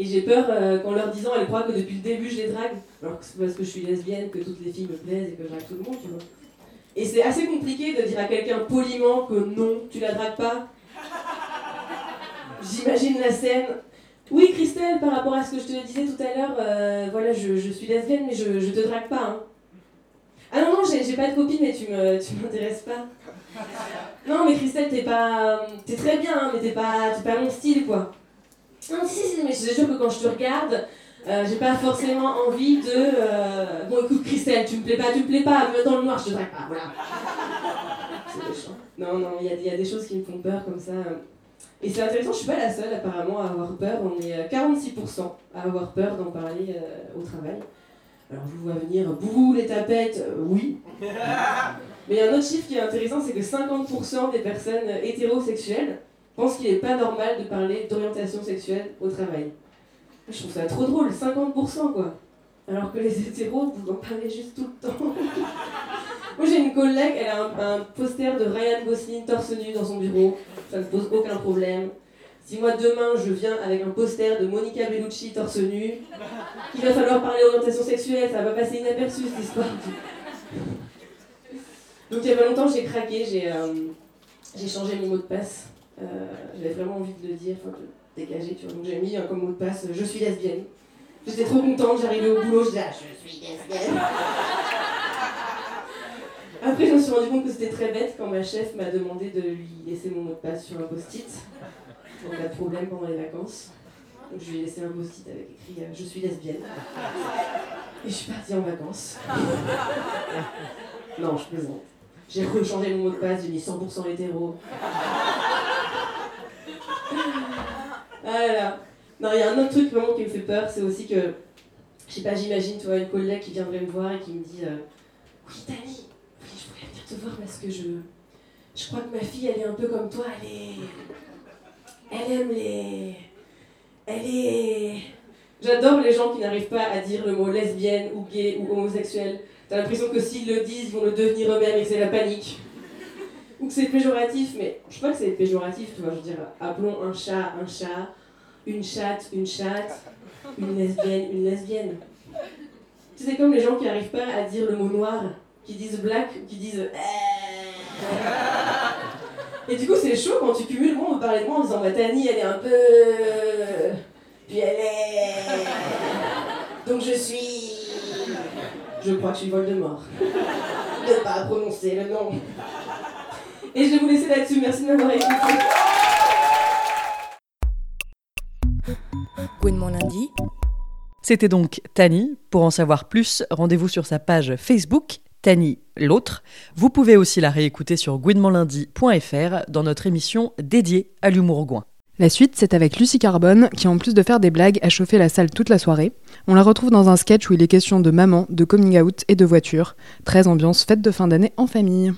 Et 0.00 0.04
j'ai 0.06 0.22
peur 0.22 0.46
euh, 0.48 0.78
qu'en 0.78 0.92
leur 0.92 1.08
disant, 1.08 1.32
elles 1.38 1.44
croient 1.44 1.64
que 1.64 1.72
depuis 1.72 1.96
le 1.96 2.00
début 2.00 2.30
je 2.30 2.36
les 2.36 2.48
drague, 2.48 2.72
alors 3.02 3.18
que 3.18 3.24
c'est 3.26 3.38
parce 3.38 3.52
que 3.52 3.62
je 3.62 3.68
suis 3.68 3.82
lesbienne 3.82 4.30
que 4.30 4.38
toutes 4.38 4.64
les 4.64 4.72
filles 4.72 4.88
me 4.90 4.96
plaisent 4.96 5.28
et 5.28 5.32
que 5.32 5.42
je 5.42 5.48
drague 5.48 5.66
tout 5.68 5.74
le 5.74 5.82
monde, 5.82 6.00
tu 6.02 6.08
vois. 6.08 6.22
Et 6.96 7.04
c'est 7.04 7.22
assez 7.22 7.44
compliqué 7.44 7.92
de 7.92 8.08
dire 8.08 8.18
à 8.18 8.24
quelqu'un 8.24 8.60
poliment 8.60 9.26
que 9.26 9.34
non, 9.34 9.82
tu 9.90 10.00
la 10.00 10.12
dragues 10.12 10.36
pas. 10.36 10.68
J'imagine 12.62 13.20
la 13.20 13.30
scène. 13.30 13.66
Oui, 14.30 14.52
Christelle, 14.54 15.00
par 15.00 15.16
rapport 15.16 15.34
à 15.34 15.44
ce 15.44 15.56
que 15.56 15.58
je 15.58 15.66
te 15.66 15.86
disais 15.86 16.06
tout 16.06 16.22
à 16.22 16.34
l'heure, 16.34 16.56
euh, 16.58 17.08
voilà, 17.12 17.34
je, 17.34 17.58
suis 17.58 17.86
lesbienne, 17.86 18.24
mais 18.26 18.34
je, 18.34 18.58
je 18.58 18.70
te 18.70 18.88
drague 18.88 19.08
pas. 19.08 19.22
Hein. 19.22 19.40
Ah 20.50 20.62
non, 20.62 20.78
non, 20.78 20.82
j'ai 20.90 21.14
pas 21.14 21.28
de 21.28 21.34
copine, 21.34 21.58
mais 21.60 21.74
tu 21.74 21.92
m'intéresses 21.92 22.86
pas. 22.86 23.06
Non, 24.26 24.46
mais 24.46 24.54
Christelle, 24.54 24.88
t'es 24.88 25.02
pas. 25.02 25.66
T'es 25.84 25.96
très 25.96 26.16
bien, 26.16 26.32
hein, 26.40 26.50
mais 26.54 26.60
t'es 26.60 26.72
pas, 26.72 27.10
pas 27.22 27.38
mon 27.38 27.50
style, 27.50 27.84
quoi. 27.84 28.12
Non, 28.90 29.06
si, 29.06 29.20
si, 29.20 29.44
mais 29.44 29.52
je 29.52 29.68
te 29.68 29.74
jure 29.74 29.88
que 29.88 29.98
quand 30.02 30.10
je 30.10 30.20
te 30.20 30.28
regarde, 30.28 30.86
euh, 31.26 31.44
j'ai 31.46 31.56
pas 31.56 31.74
forcément 31.74 32.34
envie 32.48 32.78
de. 32.78 32.90
Euh, 32.94 33.84
bon, 33.88 34.04
écoute, 34.04 34.24
Christelle, 34.24 34.64
tu 34.66 34.78
me 34.78 34.82
plais 34.82 34.96
pas, 34.96 35.12
tu 35.12 35.20
me 35.20 35.26
plais 35.26 35.42
pas, 35.42 35.68
me 35.68 35.84
dans 35.84 35.98
le 35.98 36.04
noir, 36.04 36.18
je 36.18 36.30
te 36.30 36.30
drague 36.30 36.50
pas, 36.50 36.66
voilà. 36.68 36.82
C'est 38.26 38.48
méchant. 38.48 38.76
Non, 38.96 39.18
non, 39.18 39.32
il 39.40 39.46
y, 39.46 39.68
y, 39.68 39.70
a 39.70 39.76
des 39.76 39.84
choses 39.84 40.06
qui 40.06 40.16
me 40.16 40.24
font 40.24 40.38
peur 40.38 40.64
comme 40.64 40.78
ça. 40.78 40.92
Et 41.82 41.88
c'est 41.88 42.02
intéressant, 42.02 42.32
je 42.32 42.38
suis 42.38 42.46
pas 42.46 42.58
la 42.58 42.72
seule 42.72 42.92
apparemment 42.92 43.40
à 43.40 43.46
avoir 43.46 43.76
peur. 43.76 44.00
On 44.02 44.20
est 44.20 44.48
46% 44.48 45.22
à 45.54 45.62
avoir 45.62 45.92
peur 45.92 46.16
d'en 46.16 46.30
parler 46.30 46.76
euh, 46.76 47.18
au 47.18 47.22
travail. 47.22 47.56
Alors 48.30 48.44
je 48.46 48.56
vous 48.56 48.64
vois 48.64 48.74
venir, 48.74 49.10
bouh, 49.12 49.54
les 49.54 49.66
tapettes, 49.66 50.24
euh, 50.26 50.44
oui. 50.48 50.78
Mais 51.00 52.14
il 52.14 52.16
y 52.16 52.20
a 52.20 52.30
un 52.30 52.34
autre 52.34 52.46
chiffre 52.46 52.68
qui 52.68 52.76
est 52.76 52.80
intéressant, 52.80 53.20
c'est 53.20 53.32
que 53.32 53.40
50% 53.40 54.32
des 54.32 54.40
personnes 54.40 54.88
hétérosexuelles 55.02 55.98
pensent 56.36 56.56
qu'il 56.56 56.70
n'est 56.70 56.78
pas 56.78 56.96
normal 56.96 57.38
de 57.38 57.44
parler 57.44 57.86
d'orientation 57.88 58.42
sexuelle 58.42 58.92
au 59.00 59.08
travail. 59.08 59.52
Je 60.28 60.38
trouve 60.38 60.52
ça 60.52 60.64
trop 60.64 60.84
drôle, 60.84 61.10
50% 61.10 61.92
quoi. 61.92 62.14
Alors 62.68 62.92
que 62.92 62.98
les 62.98 63.20
hétéros, 63.20 63.72
vous 63.74 63.90
en 63.90 63.94
parlez 63.94 64.30
juste 64.30 64.54
tout 64.54 64.66
le 64.66 64.88
temps. 64.88 64.96
Moi 66.38 66.46
j'ai 66.46 66.58
une 66.58 66.72
collègue, 66.72 67.14
elle 67.18 67.28
a 67.28 67.74
un, 67.74 67.80
poster 67.80 68.38
de 68.38 68.44
Ryan 68.44 68.84
Gosling 68.86 69.24
torse 69.26 69.50
nu 69.50 69.72
dans 69.72 69.84
son 69.84 69.98
bureau, 69.98 70.38
ça 70.70 70.78
ne 70.78 70.84
pose 70.84 71.08
aucun 71.12 71.36
problème. 71.36 71.90
Si 72.46 72.58
moi 72.58 72.72
demain 72.72 73.12
je 73.22 73.32
viens 73.32 73.56
avec 73.62 73.82
un 73.82 73.90
poster 73.90 74.40
de 74.40 74.46
Monica 74.46 74.88
Bellucci 74.88 75.32
torse 75.32 75.58
nu, 75.58 75.94
qu'il 76.72 76.80
va 76.80 76.92
falloir 76.92 77.20
parler 77.20 77.42
d'orientation 77.42 77.84
sexuelle, 77.84 78.30
ça 78.30 78.42
va 78.42 78.52
passer 78.52 78.78
inaperçu 78.78 79.22
cette 79.24 79.44
histoire. 79.44 79.66
Donc 82.10 82.20
il 82.24 82.30
y 82.30 82.32
a 82.32 82.36
pas 82.36 82.46
longtemps 82.46 82.68
j'ai 82.68 82.84
craqué, 82.84 83.24
j'ai 83.30 83.52
euh, 83.52 84.68
changé 84.68 84.96
mon 84.96 85.08
mot 85.08 85.16
de 85.16 85.22
passe. 85.22 85.66
Euh, 86.02 86.06
J'avais 86.56 86.74
vraiment 86.74 86.96
envie 86.96 87.12
de 87.22 87.28
le 87.28 87.34
dire, 87.34 87.56
enfin 87.62 87.76
de 87.76 87.86
dégager, 88.20 88.54
tu 88.54 88.66
vois. 88.66 88.74
Donc 88.74 88.84
j'ai 88.84 88.98
mis 89.00 89.16
euh, 89.16 89.26
comme 89.26 89.40
mot 89.40 89.48
de 89.48 89.52
passe 89.52 89.86
je 89.92 90.04
suis 90.04 90.20
lesbienne. 90.20 90.64
J'étais 91.26 91.44
trop 91.44 91.60
contente, 91.60 92.00
j'arrivais 92.00 92.30
au 92.30 92.42
boulot, 92.42 92.64
je 92.64 92.68
disais 92.70 92.84
ah, 92.88 92.92
je 92.92 93.28
suis 93.28 93.40
lesbienne. 93.40 94.00
Après, 96.62 96.86
je 96.86 96.92
me 96.92 97.00
suis 97.00 97.12
rendu 97.12 97.28
compte 97.28 97.44
que 97.44 97.50
c'était 97.50 97.70
très 97.70 97.90
bête 97.92 98.14
quand 98.18 98.26
ma 98.26 98.42
chef 98.42 98.74
m'a 98.74 98.84
demandé 98.84 99.30
de 99.30 99.40
lui 99.40 99.68
laisser 99.86 100.10
mon 100.10 100.22
mot 100.22 100.30
de 100.30 100.34
passe 100.34 100.66
sur 100.66 100.78
un 100.78 100.82
post-it. 100.82 101.26
En 102.26 102.30
cas 102.30 102.48
de 102.48 102.54
problème 102.54 102.86
pendant 102.88 103.08
les 103.08 103.16
vacances. 103.16 103.70
Donc 104.30 104.40
je 104.42 104.50
lui 104.50 104.58
ai 104.60 104.62
laissé 104.64 104.82
un 104.84 104.88
post-it 104.88 105.26
avec 105.28 105.48
écrit 105.50 105.82
euh, 105.82 105.88
Je 105.94 106.04
suis 106.04 106.20
lesbienne. 106.20 106.60
Et 108.06 108.08
je 108.08 108.14
suis 108.14 108.30
partie 108.32 108.54
en 108.54 108.60
vacances. 108.60 109.16
Non, 111.18 111.36
je 111.36 111.44
plaisante. 111.44 111.82
J'ai 112.28 112.44
rechangé 112.44 112.94
mon 112.94 113.04
mot 113.04 113.10
de 113.10 113.16
passe, 113.16 113.42
j'ai 113.42 113.48
mis 113.48 113.58
100% 113.58 114.08
hétéro. 114.10 114.54
Ah 118.32 118.46
là 118.46 118.52
là. 118.52 118.80
Non, 119.18 119.30
il 119.32 119.40
y 119.40 119.42
a 119.42 119.50
un 119.50 119.58
autre 119.58 119.70
truc 119.70 119.90
vraiment 119.90 120.14
qui 120.14 120.22
me 120.22 120.28
fait 120.28 120.38
peur, 120.38 120.70
c'est 120.70 120.82
aussi 120.82 121.06
que, 121.06 121.34
je 122.08 122.14
sais 122.14 122.22
pas, 122.22 122.34
j'imagine, 122.34 122.78
tu 122.78 122.86
vois, 122.86 122.96
une 122.96 123.08
collègue 123.08 123.40
qui 123.40 123.50
viendrait 123.50 123.80
me 123.80 123.90
voir 123.90 124.12
et 124.12 124.20
qui 124.20 124.32
me 124.32 124.44
dit 124.44 124.60
euh, 124.64 124.76
Oui, 125.48 125.54
Tani, 125.66 126.06
oui, 126.40 126.48
je 126.56 126.68
voulais 126.68 126.86
venir 126.92 127.04
te 127.08 127.14
voir 127.14 127.34
parce 127.36 127.58
que 127.58 127.68
je, 127.68 127.82
je 128.76 128.86
crois 128.86 129.00
que 129.00 129.14
ma 129.14 129.20
fille, 129.20 129.48
elle 129.48 129.60
est 129.60 129.64
un 129.64 129.74
peu 129.74 129.88
comme 129.88 130.08
toi, 130.08 130.26
elle 130.40 130.48
est. 130.48 130.74
Elle 132.12 132.40
aime 132.40 132.52
les. 132.52 133.14
Elle 134.06 134.26
est. 134.26 134.94
J'adore 135.60 136.00
les 136.00 136.12
gens 136.12 136.32
qui 136.32 136.40
n'arrivent 136.40 136.68
pas 136.68 136.84
à 136.84 137.00
dire 137.00 137.26
le 137.26 137.32
mot 137.32 137.50
lesbienne 137.50 138.10
ou 138.14 138.24
gay 138.32 138.58
ou 138.60 138.72
homosexuel. 138.72 139.40
T'as 139.68 139.78
l'impression 139.78 140.08
que 140.08 140.20
s'ils 140.20 140.48
le 140.48 140.62
disent, 140.62 140.84
ils 140.84 140.92
vont 140.92 141.04
le 141.04 141.12
devenir 141.12 141.52
eux-mêmes 141.52 141.78
et 141.78 141.82
que 141.82 141.88
c'est 141.88 142.00
la 142.00 142.06
panique. 142.06 142.60
Ou 143.60 143.66
que 143.66 143.72
c'est 143.72 143.86
péjoratif, 143.86 144.54
mais 144.56 144.80
je 144.88 144.96
crois 144.98 145.10
que 145.10 145.18
c'est 145.18 145.32
péjoratif, 145.32 145.94
tu 145.94 146.02
vois. 146.02 146.12
Je 146.12 146.16
veux 146.16 146.22
dire, 146.22 146.46
appelons 146.60 147.02
un 147.02 147.12
chat 147.12 147.52
un 147.60 147.66
chat, 147.66 148.14
une 148.66 148.82
chatte 148.82 149.28
une 149.32 149.46
chatte, 149.46 150.00
une 150.58 150.78
lesbienne 150.78 151.30
une 151.32 151.44
lesbienne. 151.44 151.96
Tu 153.16 153.24
sais, 153.24 153.36
comme 153.36 153.52
les 153.52 153.60
gens 153.60 153.76
qui 153.76 153.84
n'arrivent 153.84 154.08
pas 154.08 154.24
à 154.34 154.44
dire 154.44 154.70
le 154.70 154.76
mot 154.76 154.88
noir, 154.88 155.22
qui 155.64 155.74
disent 155.74 156.00
black, 156.00 156.30
qui 156.48 156.56
disent. 156.56 156.88
Et 159.68 159.76
du 159.76 159.86
coup, 159.86 159.94
c'est 159.94 160.16
chaud 160.16 160.38
quand 160.40 160.54
tu 160.54 160.64
cumules, 160.64 160.96
moi, 160.96 161.10
on 161.10 161.16
me 161.16 161.20
de 161.20 161.46
moi 161.46 161.58
en 161.58 161.62
disant, 161.62 161.80
bah, 161.80 161.90
Tani, 161.90 162.26
elle 162.28 162.38
est 162.38 162.42
un 162.42 162.58
peu. 162.58 162.70
Puis 164.48 164.58
elle 164.58 164.76
est. 164.80 165.60
Donc 166.90 167.02
je 167.02 167.12
suis. 167.12 167.88
Je 169.04 169.14
crois 169.14 169.30
que 169.30 169.36
je 169.36 169.42
suis 169.42 169.50
Voldemort. 169.50 170.02
De 170.20 171.22
pas 171.22 171.44
prononcer 171.44 171.94
le 171.96 172.08
nom. 172.08 172.32
Et 173.74 173.84
je 173.84 173.90
vais 173.90 173.98
vous 173.98 174.08
laisser 174.08 174.28
là-dessus. 174.28 174.60
Merci 174.60 174.82
de 174.82 174.88
m'avoir 174.88 175.10
écouté. 175.12 175.54
Gouinement 179.60 179.88
lundi. 179.88 180.30
C'était 181.22 181.48
donc 181.48 181.82
Tani. 181.94 182.36
Pour 182.50 182.62
en 182.62 182.70
savoir 182.70 183.08
plus, 183.08 183.44
rendez-vous 183.50 183.88
sur 183.88 184.06
sa 184.06 184.18
page 184.18 184.56
Facebook, 184.56 185.18
Tani 185.42 185.78
l'autre. 185.96 186.42
Vous 186.76 186.88
pouvez 186.88 187.16
aussi 187.16 187.40
la 187.40 187.50
réécouter 187.50 187.96
sur 187.96 188.18
gouinementlundi.fr 188.18 189.64
dans 189.68 189.82
notre 189.82 190.06
émission 190.06 190.52
dédiée 190.62 191.10
à 191.20 191.30
l'humour 191.30 191.66
gouin. 191.66 191.84
La 192.18 192.28
suite, 192.28 192.54
c'est 192.56 192.74
avec 192.74 192.98
Lucie 192.98 193.18
Carbone, 193.18 193.70
qui 193.76 193.88
en 193.88 193.96
plus 193.96 194.12
de 194.12 194.22
faire 194.22 194.40
des 194.40 194.50
blagues, 194.50 194.78
a 194.82 194.88
chauffé 194.88 195.16
la 195.18 195.28
salle 195.28 195.50
toute 195.50 195.68
la 195.68 195.78
soirée. 195.78 196.12
On 196.46 196.54
la 196.54 196.62
retrouve 196.62 196.90
dans 196.90 197.08
un 197.08 197.16
sketch 197.16 197.48
où 197.48 197.54
il 197.54 197.62
est 197.62 197.68
question 197.68 198.00
de 198.00 198.10
maman, 198.10 198.46
de 198.50 198.64
coming 198.64 199.00
out 199.00 199.24
et 199.28 199.36
de 199.36 199.44
voiture. 199.44 199.96
Très 200.24 200.46
ambiance 200.46 200.84
fête 200.84 201.00
de 201.00 201.10
fin 201.10 201.28
d'année 201.28 201.52
en 201.56 201.66
famille. 201.66 202.12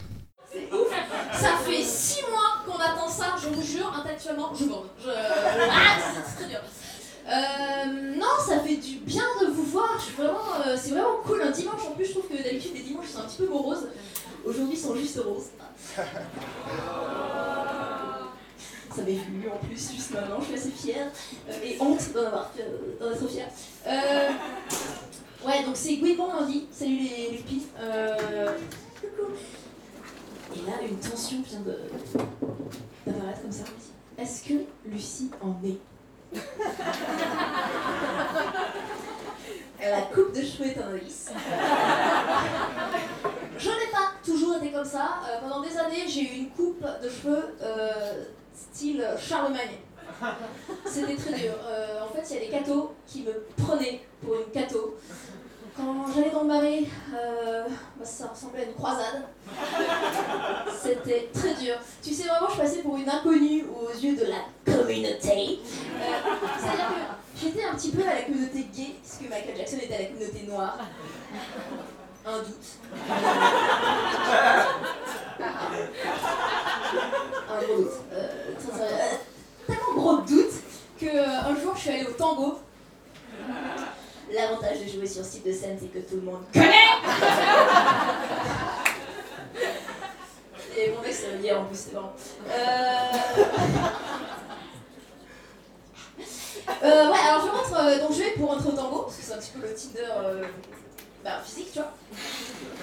C'est 0.53 0.73
ouf 0.73 0.93
Ça 1.33 1.51
fait 1.65 1.83
6 1.83 2.23
mois 2.31 2.65
qu'on 2.67 2.83
attend 2.83 3.09
ça, 3.09 3.35
je 3.43 3.49
vous 3.49 3.63
jure, 3.63 3.93
intellectuellement, 3.97 4.53
je 4.59 4.65
bande. 4.65 4.87
Je... 5.05 5.11
Ah, 5.11 5.99
c'est 6.15 6.37
très 6.37 6.49
dur. 6.51 6.59
Euh, 7.29 8.17
non, 8.17 8.27
ça 8.45 8.59
fait 8.59 8.77
du 8.77 8.97
bien 9.07 9.23
de 9.41 9.53
vous 9.53 9.63
voir. 9.63 9.89
Je 9.99 10.05
suis 10.07 10.15
vraiment, 10.17 10.67
euh, 10.67 10.77
c'est 10.77 10.91
vraiment 10.91 11.23
cool. 11.25 11.43
Un 11.43 11.53
dimanche 11.53 11.81
en 11.89 11.95
plus, 11.95 12.07
je 12.07 12.11
trouve 12.11 12.27
que 12.27 12.43
d'habitude 12.43 12.73
les 12.75 12.83
dimanches 12.83 13.07
c'est 13.13 13.21
un 13.21 13.22
petit 13.33 13.43
peu. 13.43 13.53
Aujourd'hui, 14.45 14.77
sont 14.77 14.95
juste 14.97 15.19
roses. 15.19 15.51
Ça 18.95 19.03
m'est 19.03 19.13
venu 19.13 19.49
en 19.49 19.57
plus 19.67 19.93
juste 19.93 20.13
maintenant, 20.13 20.41
je 20.41 20.47
suis 20.47 20.55
assez 20.55 20.71
fière. 20.71 21.11
Euh, 21.49 21.65
et 21.65 21.81
honte 21.81 22.13
d'en 22.13 22.27
avoir, 22.27 22.53
euh, 22.59 22.99
d'en 23.01 23.11
être 23.11 23.27
fière. 23.27 23.49
Euh, 23.87 24.29
ouais, 25.47 25.65
donc 25.65 25.75
c'est 25.77 25.97
Gwyn 25.97 26.17
lundi. 26.17 26.67
Salut 26.71 26.99
les, 26.99 27.31
les 27.31 27.39
pis. 27.39 27.63
Euh. 27.81 28.59
Et 30.55 30.71
là, 30.71 30.83
une 30.87 30.99
tension 30.99 31.43
vient 31.49 31.61
de 31.61 31.79
d'apparaître 33.07 33.43
comme 33.43 33.53
ça. 33.53 33.65
Est-ce 34.19 34.43
que 34.47 34.55
Lucie 34.85 35.31
en 35.41 35.57
est 35.67 35.79
La 39.81 40.03
coupe 40.03 40.33
de 40.33 40.43
cheveux 40.43 40.67
est 40.67 40.79
un 40.79 40.95
indice. 40.95 41.31
Je 43.59 43.69
n'ai 43.69 43.91
pas 43.93 44.13
toujours 44.25 44.57
été 44.57 44.71
comme 44.71 44.85
ça. 44.85 45.21
Euh, 45.25 45.41
pendant 45.41 45.61
des 45.61 45.77
années, 45.77 46.07
j'ai 46.07 46.23
eu 46.23 46.39
une 46.39 46.51
coupe 46.51 46.85
de 47.03 47.09
cheveux 47.09 47.57
euh, 47.63 48.25
style 48.55 49.05
Charlemagne. 49.19 49.79
C'était 50.87 51.17
très 51.17 51.33
dur. 51.33 51.55
Euh, 51.67 52.03
en 52.03 52.09
fait, 52.15 52.23
il 52.31 52.35
y 52.35 52.39
a 52.39 52.41
des 52.47 52.49
cathos 52.51 52.95
qui 53.07 53.23
me 53.23 53.33
prenaient 53.65 54.01
pour 54.25 54.37
une 54.37 54.53
catho. 54.53 54.97
Quand 55.77 56.07
j'allais 56.15 56.31
dans 56.31 56.43
le 56.43 56.49
marais, 56.49 56.85
bah, 57.11 58.05
ça 58.05 58.29
ressemblait 58.29 58.63
à 58.63 58.65
une 58.67 58.75
croisade. 58.75 59.25
C'était 60.81 61.31
très 61.33 61.55
dur. 61.55 61.77
Tu 62.03 62.13
sais, 62.13 62.29
vraiment, 62.29 62.49
je 62.53 62.61
passais 62.61 62.83
pour 62.83 62.97
une 62.97 63.09
inconnue 63.09 63.65
aux 63.65 63.99
yeux 63.99 64.15
de 64.15 64.27
la 64.27 64.45
C'est-à-dire 65.01 66.89
que 66.89 67.41
j'étais 67.41 67.65
un 67.65 67.75
petit 67.75 67.91
peu 67.91 68.03
à 68.03 68.15
la 68.15 68.23
communauté 68.23 68.67
gay, 68.75 68.97
puisque 69.03 69.23
Michael 69.31 69.57
Jackson 69.57 69.79
était 69.83 69.95
à 69.95 69.99
la 70.01 70.05
communauté 70.07 70.45
noire. 70.49 70.79
Un 72.25 72.39
doute. 72.39 72.79
Un 77.49 77.63
gros 77.63 77.77
doute. 77.77 77.93
Euh. 78.13 78.29
Euh, 78.81 79.17
tellement 79.67 79.95
gros 79.95 80.17
doute 80.19 80.53
que 81.01 81.07
euh, 81.07 81.41
un 81.41 81.57
jour 81.61 81.75
je 81.75 81.81
suis 81.81 81.91
allée 81.91 82.07
au 82.07 82.13
tango. 82.13 82.59
L'avantage 84.33 84.81
de 84.81 84.89
jouer 84.89 85.07
sur 85.07 85.25
ce 85.25 85.33
type 85.33 85.47
de 85.47 85.53
scène, 85.53 85.79
c'est 85.81 85.89
que 85.89 85.99
tout 85.99 86.17
le 86.17 86.23
monde 86.23 86.43
connaît 86.53 86.73
Et 90.79 90.91
mon 90.91 91.03
mec, 91.03 91.13
ça 91.13 91.29
veut 91.29 91.39
dire 91.39 91.61
en 91.61 91.65
plus, 91.65 91.77
c'est. 91.77 91.97
Euh... 91.97 92.01
euh, 96.69 97.11
ouais, 97.11 97.19
alors 97.29 97.47
je 97.47 97.75
euh, 97.75 98.01
donc 98.01 98.13
je 98.13 98.19
vais 98.19 98.31
pour 98.33 98.51
rentrer 98.51 98.69
au 98.69 98.73
tango, 98.73 99.03
parce 99.03 99.17
que 99.17 99.23
c'est 99.23 99.33
un 99.33 99.39
petit 99.39 99.51
peu 99.51 99.61
le 99.61 99.75
Tinder 99.75 100.11
euh, 100.11 100.45
bah, 101.25 101.41
physique, 101.45 101.73
tu 101.73 101.79
vois. 101.79 101.93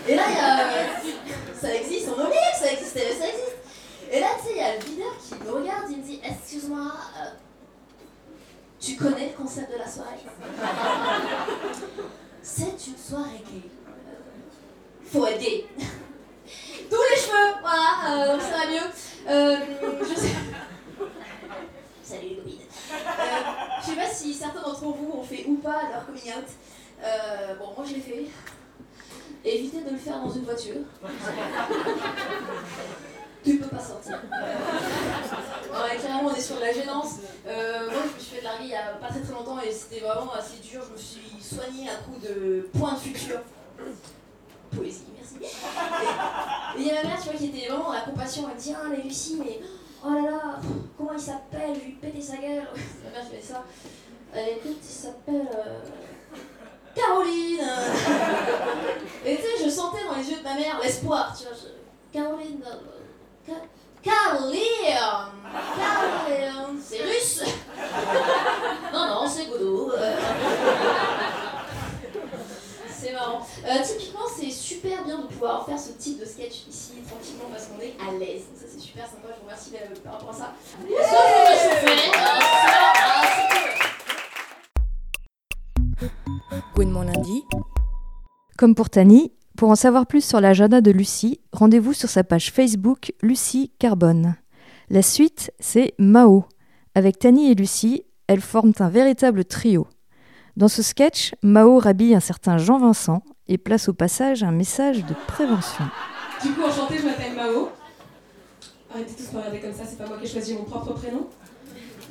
Et 0.08 0.16
là, 0.16 0.24
il 0.30 0.36
y 0.36 0.40
a. 0.40 1.60
ça 1.60 1.76
existe, 1.76 2.08
on 2.10 2.22
oublie 2.22 2.36
ça 2.54 2.66
mais 2.66 2.78
ça 2.78 3.28
existe. 3.28 3.56
Et 4.12 4.20
là, 4.20 4.28
tu 4.40 4.48
sais, 4.48 4.52
il 4.52 4.58
y 4.58 4.62
a 4.62 4.76
le 4.76 4.82
leader 4.86 5.14
qui 5.18 5.36
me 5.46 5.52
regarde, 5.52 5.86
il 5.92 5.98
me 5.98 6.04
dit 6.04 6.20
Excuse-moi, 6.24 6.92
tu 8.80 8.96
connais 8.96 9.28
le 9.28 9.44
concept 9.44 9.72
de 9.72 9.78
la 9.78 9.88
soirée? 9.88 10.18
C'est 12.42 12.88
une 12.88 12.98
soirée 12.98 13.44
gay. 13.52 13.70
Faut 15.06 15.26
être 15.28 15.40
gay. 15.40 15.66
Tous 16.90 17.04
les 17.12 17.18
cheveux, 17.18 17.54
voilà, 17.62 18.40
ça 18.40 18.58
va 18.58 18.68
mieux. 18.72 18.90
Je 20.02 20.20
sais. 20.20 20.36
Salut 22.04 22.30
les 22.30 22.36
copines. 22.38 22.69
Euh, 22.92 22.96
je 23.82 23.86
sais 23.86 23.96
pas 23.96 24.08
si 24.08 24.34
certains 24.34 24.62
d'entre 24.62 24.86
vous 24.86 25.12
ont 25.14 25.24
fait 25.24 25.46
ou 25.48 25.56
pas 25.56 25.82
leur 25.92 26.06
coming 26.06 26.34
out. 26.38 26.48
Euh, 27.04 27.56
bon, 27.56 27.74
moi 27.78 27.86
je 27.88 27.96
l'ai 27.96 28.02
fait. 28.02 28.26
Évitez 29.46 29.82
de 29.82 29.92
le 29.92 29.98
faire 29.98 30.20
dans 30.20 30.30
une 30.32 30.44
voiture. 30.44 30.82
Tu 33.44 33.58
peux 33.58 33.68
pas 33.68 33.82
sortir. 33.82 34.20
Clairement, 36.00 36.30
on 36.30 36.36
est 36.36 36.42
sur 36.42 36.58
de 36.58 36.62
la 36.62 36.74
gênance. 36.74 37.20
Euh, 37.48 37.90
moi, 37.90 38.02
je 38.10 38.16
me 38.16 38.20
suis 38.20 38.36
fait 38.36 38.42
larguer 38.44 38.66
il 38.66 38.70
y 38.72 38.76
a 38.76 38.94
pas 39.00 39.08
très 39.08 39.22
très 39.22 39.34
longtemps 39.34 39.60
et 39.62 39.72
c'était 39.72 40.02
vraiment 40.02 40.34
assez 40.34 40.58
dur. 40.62 40.82
Je 40.88 40.92
me 40.92 40.98
suis 40.98 41.42
soignée 41.42 41.90
à 41.90 41.96
coup 42.04 42.20
de 42.22 42.70
points 42.78 42.94
de 42.94 43.00
futur. 43.00 43.40
Poésie, 44.76 45.06
merci. 45.16 45.36
Et 46.78 46.82
il 46.82 46.88
y 46.88 46.92
a 46.92 46.96
ma 46.96 47.10
mère, 47.10 47.18
tu 47.22 47.30
vois, 47.30 47.38
qui 47.38 47.46
était 47.46 47.68
vraiment 47.70 47.86
dans 47.86 47.94
la 47.94 48.02
compassion. 48.02 48.46
Elle 48.50 48.56
me 48.56 48.62
dit 48.62 48.74
Ah, 48.76 48.88
mais 48.90 49.02
Lucie, 49.04 49.38
mais 49.40 49.60
oh 50.06 50.10
là 50.14 50.22
là, 50.32 50.56
comment 50.98 51.12
il 51.14 51.20
s'appelle 51.20 51.74
Je 51.76 51.80
vais 51.80 51.86
lui 51.86 51.92
péter 51.94 52.22
sa 52.22 52.38
gueule. 52.38 52.64
Ma 53.04 53.12
mère 53.12 53.30
qui 53.30 53.36
fait 53.36 53.42
ça. 53.42 53.64
Euh, 54.36 54.46
écoute, 54.58 54.78
il 54.82 54.88
s'appelle. 54.88 55.48
euh, 55.54 55.80
Caroline 56.96 57.62
Et 59.26 59.36
tu 59.38 59.42
sais, 59.44 59.64
je 59.64 59.70
sentais 59.70 60.04
dans 60.04 60.16
les 60.16 60.30
yeux 60.30 60.38
de 60.40 60.44
ma 60.44 60.56
mère 60.56 60.80
l'espoir, 60.82 61.36
tu 61.38 61.46
vois. 61.46 61.54
je- 61.56 62.18
Caroline. 62.18 62.62
euh, 62.66 62.76
Ca- 63.46 63.68
Caroline 64.02 64.62
Caroline 65.78 66.80
C'est 66.84 67.04
russe 67.04 67.44
Non, 68.94 69.06
non, 69.08 69.28
c'est 69.28 69.46
Godot. 69.48 69.92
Marrant. 73.20 73.46
Euh, 73.66 73.84
typiquement, 73.84 74.28
c'est 74.36 74.52
super 74.52 75.04
bien 75.04 75.22
de 75.22 75.28
pouvoir 75.28 75.66
faire 75.66 75.80
ce 75.80 75.92
type 75.94 76.20
de 76.20 76.26
sketch 76.26 76.68
ici 76.70 76.94
tranquillement 77.08 77.46
parce 77.52 77.68
qu'on 77.68 77.80
est 77.80 77.96
à 78.00 78.12
l'aise. 78.18 78.44
Donc 78.48 78.58
ça, 78.58 78.66
c'est 78.72 78.80
super 78.80 79.06
sympa. 79.06 79.28
Je 79.30 79.36
vous 79.40 79.46
remercie 79.46 79.72
euh, 79.76 79.96
par 80.04 80.14
rapport 80.14 80.30
à 80.30 80.34
ça. 80.34 80.54
Je 80.88 80.94
euh, 80.94 80.98
ça, 81.04 81.18
c'est 81.62 81.86
cool. 81.86 81.98
Gwen 86.76 86.90
mon 86.90 87.02
lundi. 87.02 87.44
Comme 88.58 88.76
pour 88.76 88.90
Tani, 88.90 89.32
pour 89.58 89.70
en 89.70 89.76
savoir 89.76 90.06
plus 90.06 90.24
sur 90.24 90.42
l'agenda 90.42 90.82
de 90.82 90.92
Lucie, 90.92 91.42
rendez-vous 91.52 91.94
sur 91.94 92.10
sa 92.10 92.24
page 92.24 92.52
Facebook 92.52 93.14
Lucie 93.22 93.72
Carbone. 93.80 94.36
La 94.90 95.02
suite, 95.02 95.52
c'est 95.60 95.94
Mao. 96.00 96.46
Avec 96.96 97.20
Tani 97.20 97.52
et 97.52 97.56
Lucie, 97.56 98.06
elles 98.28 98.42
forment 98.42 98.74
un 98.80 98.90
véritable 98.90 99.46
trio. 99.46 99.88
Dans 100.60 100.68
ce 100.68 100.84
sketch, 100.84 101.36
Mao 101.42 101.80
rhabille 101.80 102.14
un 102.14 102.20
certain 102.20 102.58
Jean 102.58 102.80
Vincent 102.80 103.24
et 103.48 103.58
place 103.58 103.88
au 103.88 103.94
passage 103.94 104.44
un 104.44 104.52
message 104.52 105.06
de 105.06 105.14
prévention. 105.26 105.86
Du 106.44 106.52
coup, 106.52 106.64
enchantée, 106.64 106.98
je 106.98 107.06
m'appelle 107.06 107.34
Mao. 107.34 107.70
Arrêtez 108.94 109.14
tous 109.14 109.30
de 109.30 109.36
me 109.36 109.38
regarder 109.38 109.60
comme 109.62 109.72
ça, 109.72 109.84
c'est 109.88 109.98
pas 109.98 110.06
moi 110.06 110.18
qui 110.18 110.26
ai 110.26 110.30
choisi 110.30 110.56
mon 110.56 110.66
propre 110.66 110.92
prénom. 110.96 111.30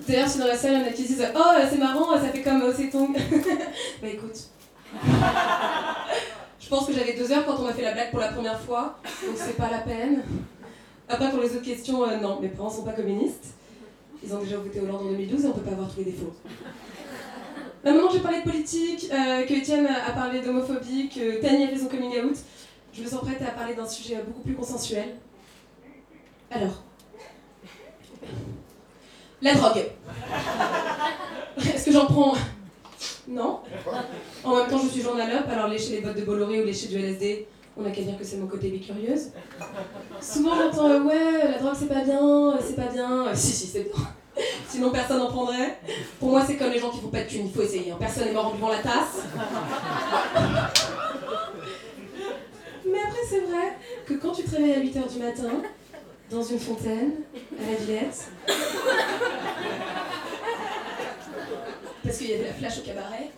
D'ailleurs, 0.08 0.28
si 0.30 0.38
dans 0.38 0.46
la 0.46 0.56
salle, 0.56 0.72
il 0.72 0.80
y 0.80 0.82
en 0.82 0.86
a 0.86 0.92
qui 0.92 1.02
disent 1.02 1.28
Oh, 1.36 1.52
c'est 1.70 1.76
marrant, 1.76 2.14
ça 2.14 2.28
fait 2.30 2.40
comme 2.40 2.60
Mao 2.60 2.72
Zedong. 2.72 3.12
bah 4.00 4.08
écoute. 4.08 4.48
je 6.58 6.68
pense 6.70 6.86
que 6.86 6.94
j'avais 6.94 7.18
deux 7.18 7.30
heures 7.30 7.44
quand 7.44 7.56
on 7.58 7.64
m'a 7.64 7.74
fait 7.74 7.82
la 7.82 7.92
blague 7.92 8.10
pour 8.10 8.20
la 8.20 8.28
première 8.28 8.60
fois, 8.60 8.98
donc 9.26 9.36
c'est 9.36 9.58
pas 9.58 9.70
la 9.70 9.80
peine. 9.80 10.22
Après, 11.06 11.28
pour 11.28 11.42
les 11.42 11.54
autres 11.54 11.66
questions, 11.66 12.02
euh, 12.02 12.16
non, 12.16 12.40
mes 12.40 12.48
parents 12.48 12.70
sont 12.70 12.84
pas 12.84 12.92
communistes. 12.92 13.48
Ils 14.24 14.34
ont 14.34 14.38
déjà 14.38 14.56
voté 14.56 14.80
Hollande 14.80 15.02
en 15.02 15.10
2012 15.10 15.44
et 15.44 15.48
on 15.48 15.52
peut 15.52 15.60
pas 15.60 15.72
avoir 15.72 15.90
tous 15.90 15.98
les 15.98 16.06
défauts. 16.06 16.32
Là, 17.84 17.92
maintenant, 17.92 18.10
j'ai 18.10 18.20
parlé 18.20 18.38
de 18.42 18.50
politique, 18.50 19.08
euh, 19.12 19.44
que 19.44 19.54
Étienne 19.54 19.86
a 19.86 20.12
parlé 20.12 20.40
d'homophobie, 20.40 21.08
que 21.08 21.40
Tani 21.40 21.64
a 21.64 21.68
fait 21.68 21.78
son 21.78 21.86
coming 21.86 22.20
out. 22.24 22.36
Je 22.92 23.02
me 23.02 23.08
sens 23.08 23.20
prête 23.20 23.40
à 23.42 23.52
parler 23.52 23.74
d'un 23.74 23.86
sujet 23.86 24.16
beaucoup 24.26 24.40
plus 24.40 24.54
consensuel. 24.54 25.16
Alors. 26.50 26.82
La 29.40 29.54
drogue. 29.54 29.84
Est-ce 31.58 31.84
que 31.84 31.92
j'en 31.92 32.06
prends? 32.06 32.34
Non. 33.28 33.60
En 34.42 34.56
même 34.56 34.68
temps, 34.68 34.78
je 34.78 34.88
suis 34.88 35.02
journalope, 35.02 35.48
alors 35.48 35.68
lécher 35.68 35.96
les 35.96 36.00
bottes 36.00 36.16
de 36.16 36.22
Bolloré 36.24 36.62
ou 36.62 36.64
lécher 36.64 36.88
du 36.88 36.98
LSD, 36.98 37.46
on 37.76 37.82
n'a 37.82 37.90
qu'à 37.90 38.02
dire 38.02 38.18
que 38.18 38.24
c'est 38.24 38.38
mon 38.38 38.48
côté 38.48 38.70
bicurieuse. 38.70 39.28
Souvent, 40.20 40.56
j'entends 40.56 40.90
euh, 40.90 41.00
Ouais, 41.02 41.48
la 41.48 41.58
drogue 41.58 41.76
c'est 41.78 41.86
pas 41.86 42.02
bien, 42.02 42.52
euh, 42.52 42.58
c'est 42.60 42.74
pas 42.74 42.86
bien. 42.86 43.32
Si, 43.34 43.52
si, 43.52 43.66
c'est 43.66 43.84
bien. 43.84 44.08
Sinon, 44.68 44.90
personne 44.90 45.18
n'en 45.18 45.28
prendrait. 45.28 45.78
Pour 46.20 46.30
moi, 46.30 46.42
c'est 46.46 46.56
comme 46.56 46.70
les 46.70 46.78
gens 46.78 46.90
qui 46.90 47.00
font 47.00 47.08
pas 47.08 47.22
de 47.22 47.28
thunes, 47.28 47.46
il 47.46 47.52
faut 47.52 47.62
essayer. 47.62 47.90
hein. 47.90 47.96
Personne 47.98 48.24
n'est 48.26 48.32
mort 48.32 48.46
en 48.48 48.50
buvant 48.54 48.68
la 48.68 48.78
tasse. 48.78 49.22
Mais 52.86 52.98
après, 53.06 53.20
c'est 53.28 53.40
vrai 53.40 53.76
que 54.06 54.14
quand 54.14 54.32
tu 54.32 54.42
te 54.44 54.50
réveilles 54.56 54.74
à 54.74 54.80
8h 54.80 55.12
du 55.12 55.18
matin, 55.18 55.62
dans 56.30 56.42
une 56.42 56.58
fontaine, 56.58 57.12
à 57.58 57.70
la 57.70 57.76
Villette, 57.78 58.28
parce 62.04 62.16
qu'il 62.18 62.30
y 62.30 62.34
a 62.34 62.38
de 62.38 62.44
la 62.44 62.52
flash 62.52 62.78
au 62.78 62.82
cabaret, 62.82 63.30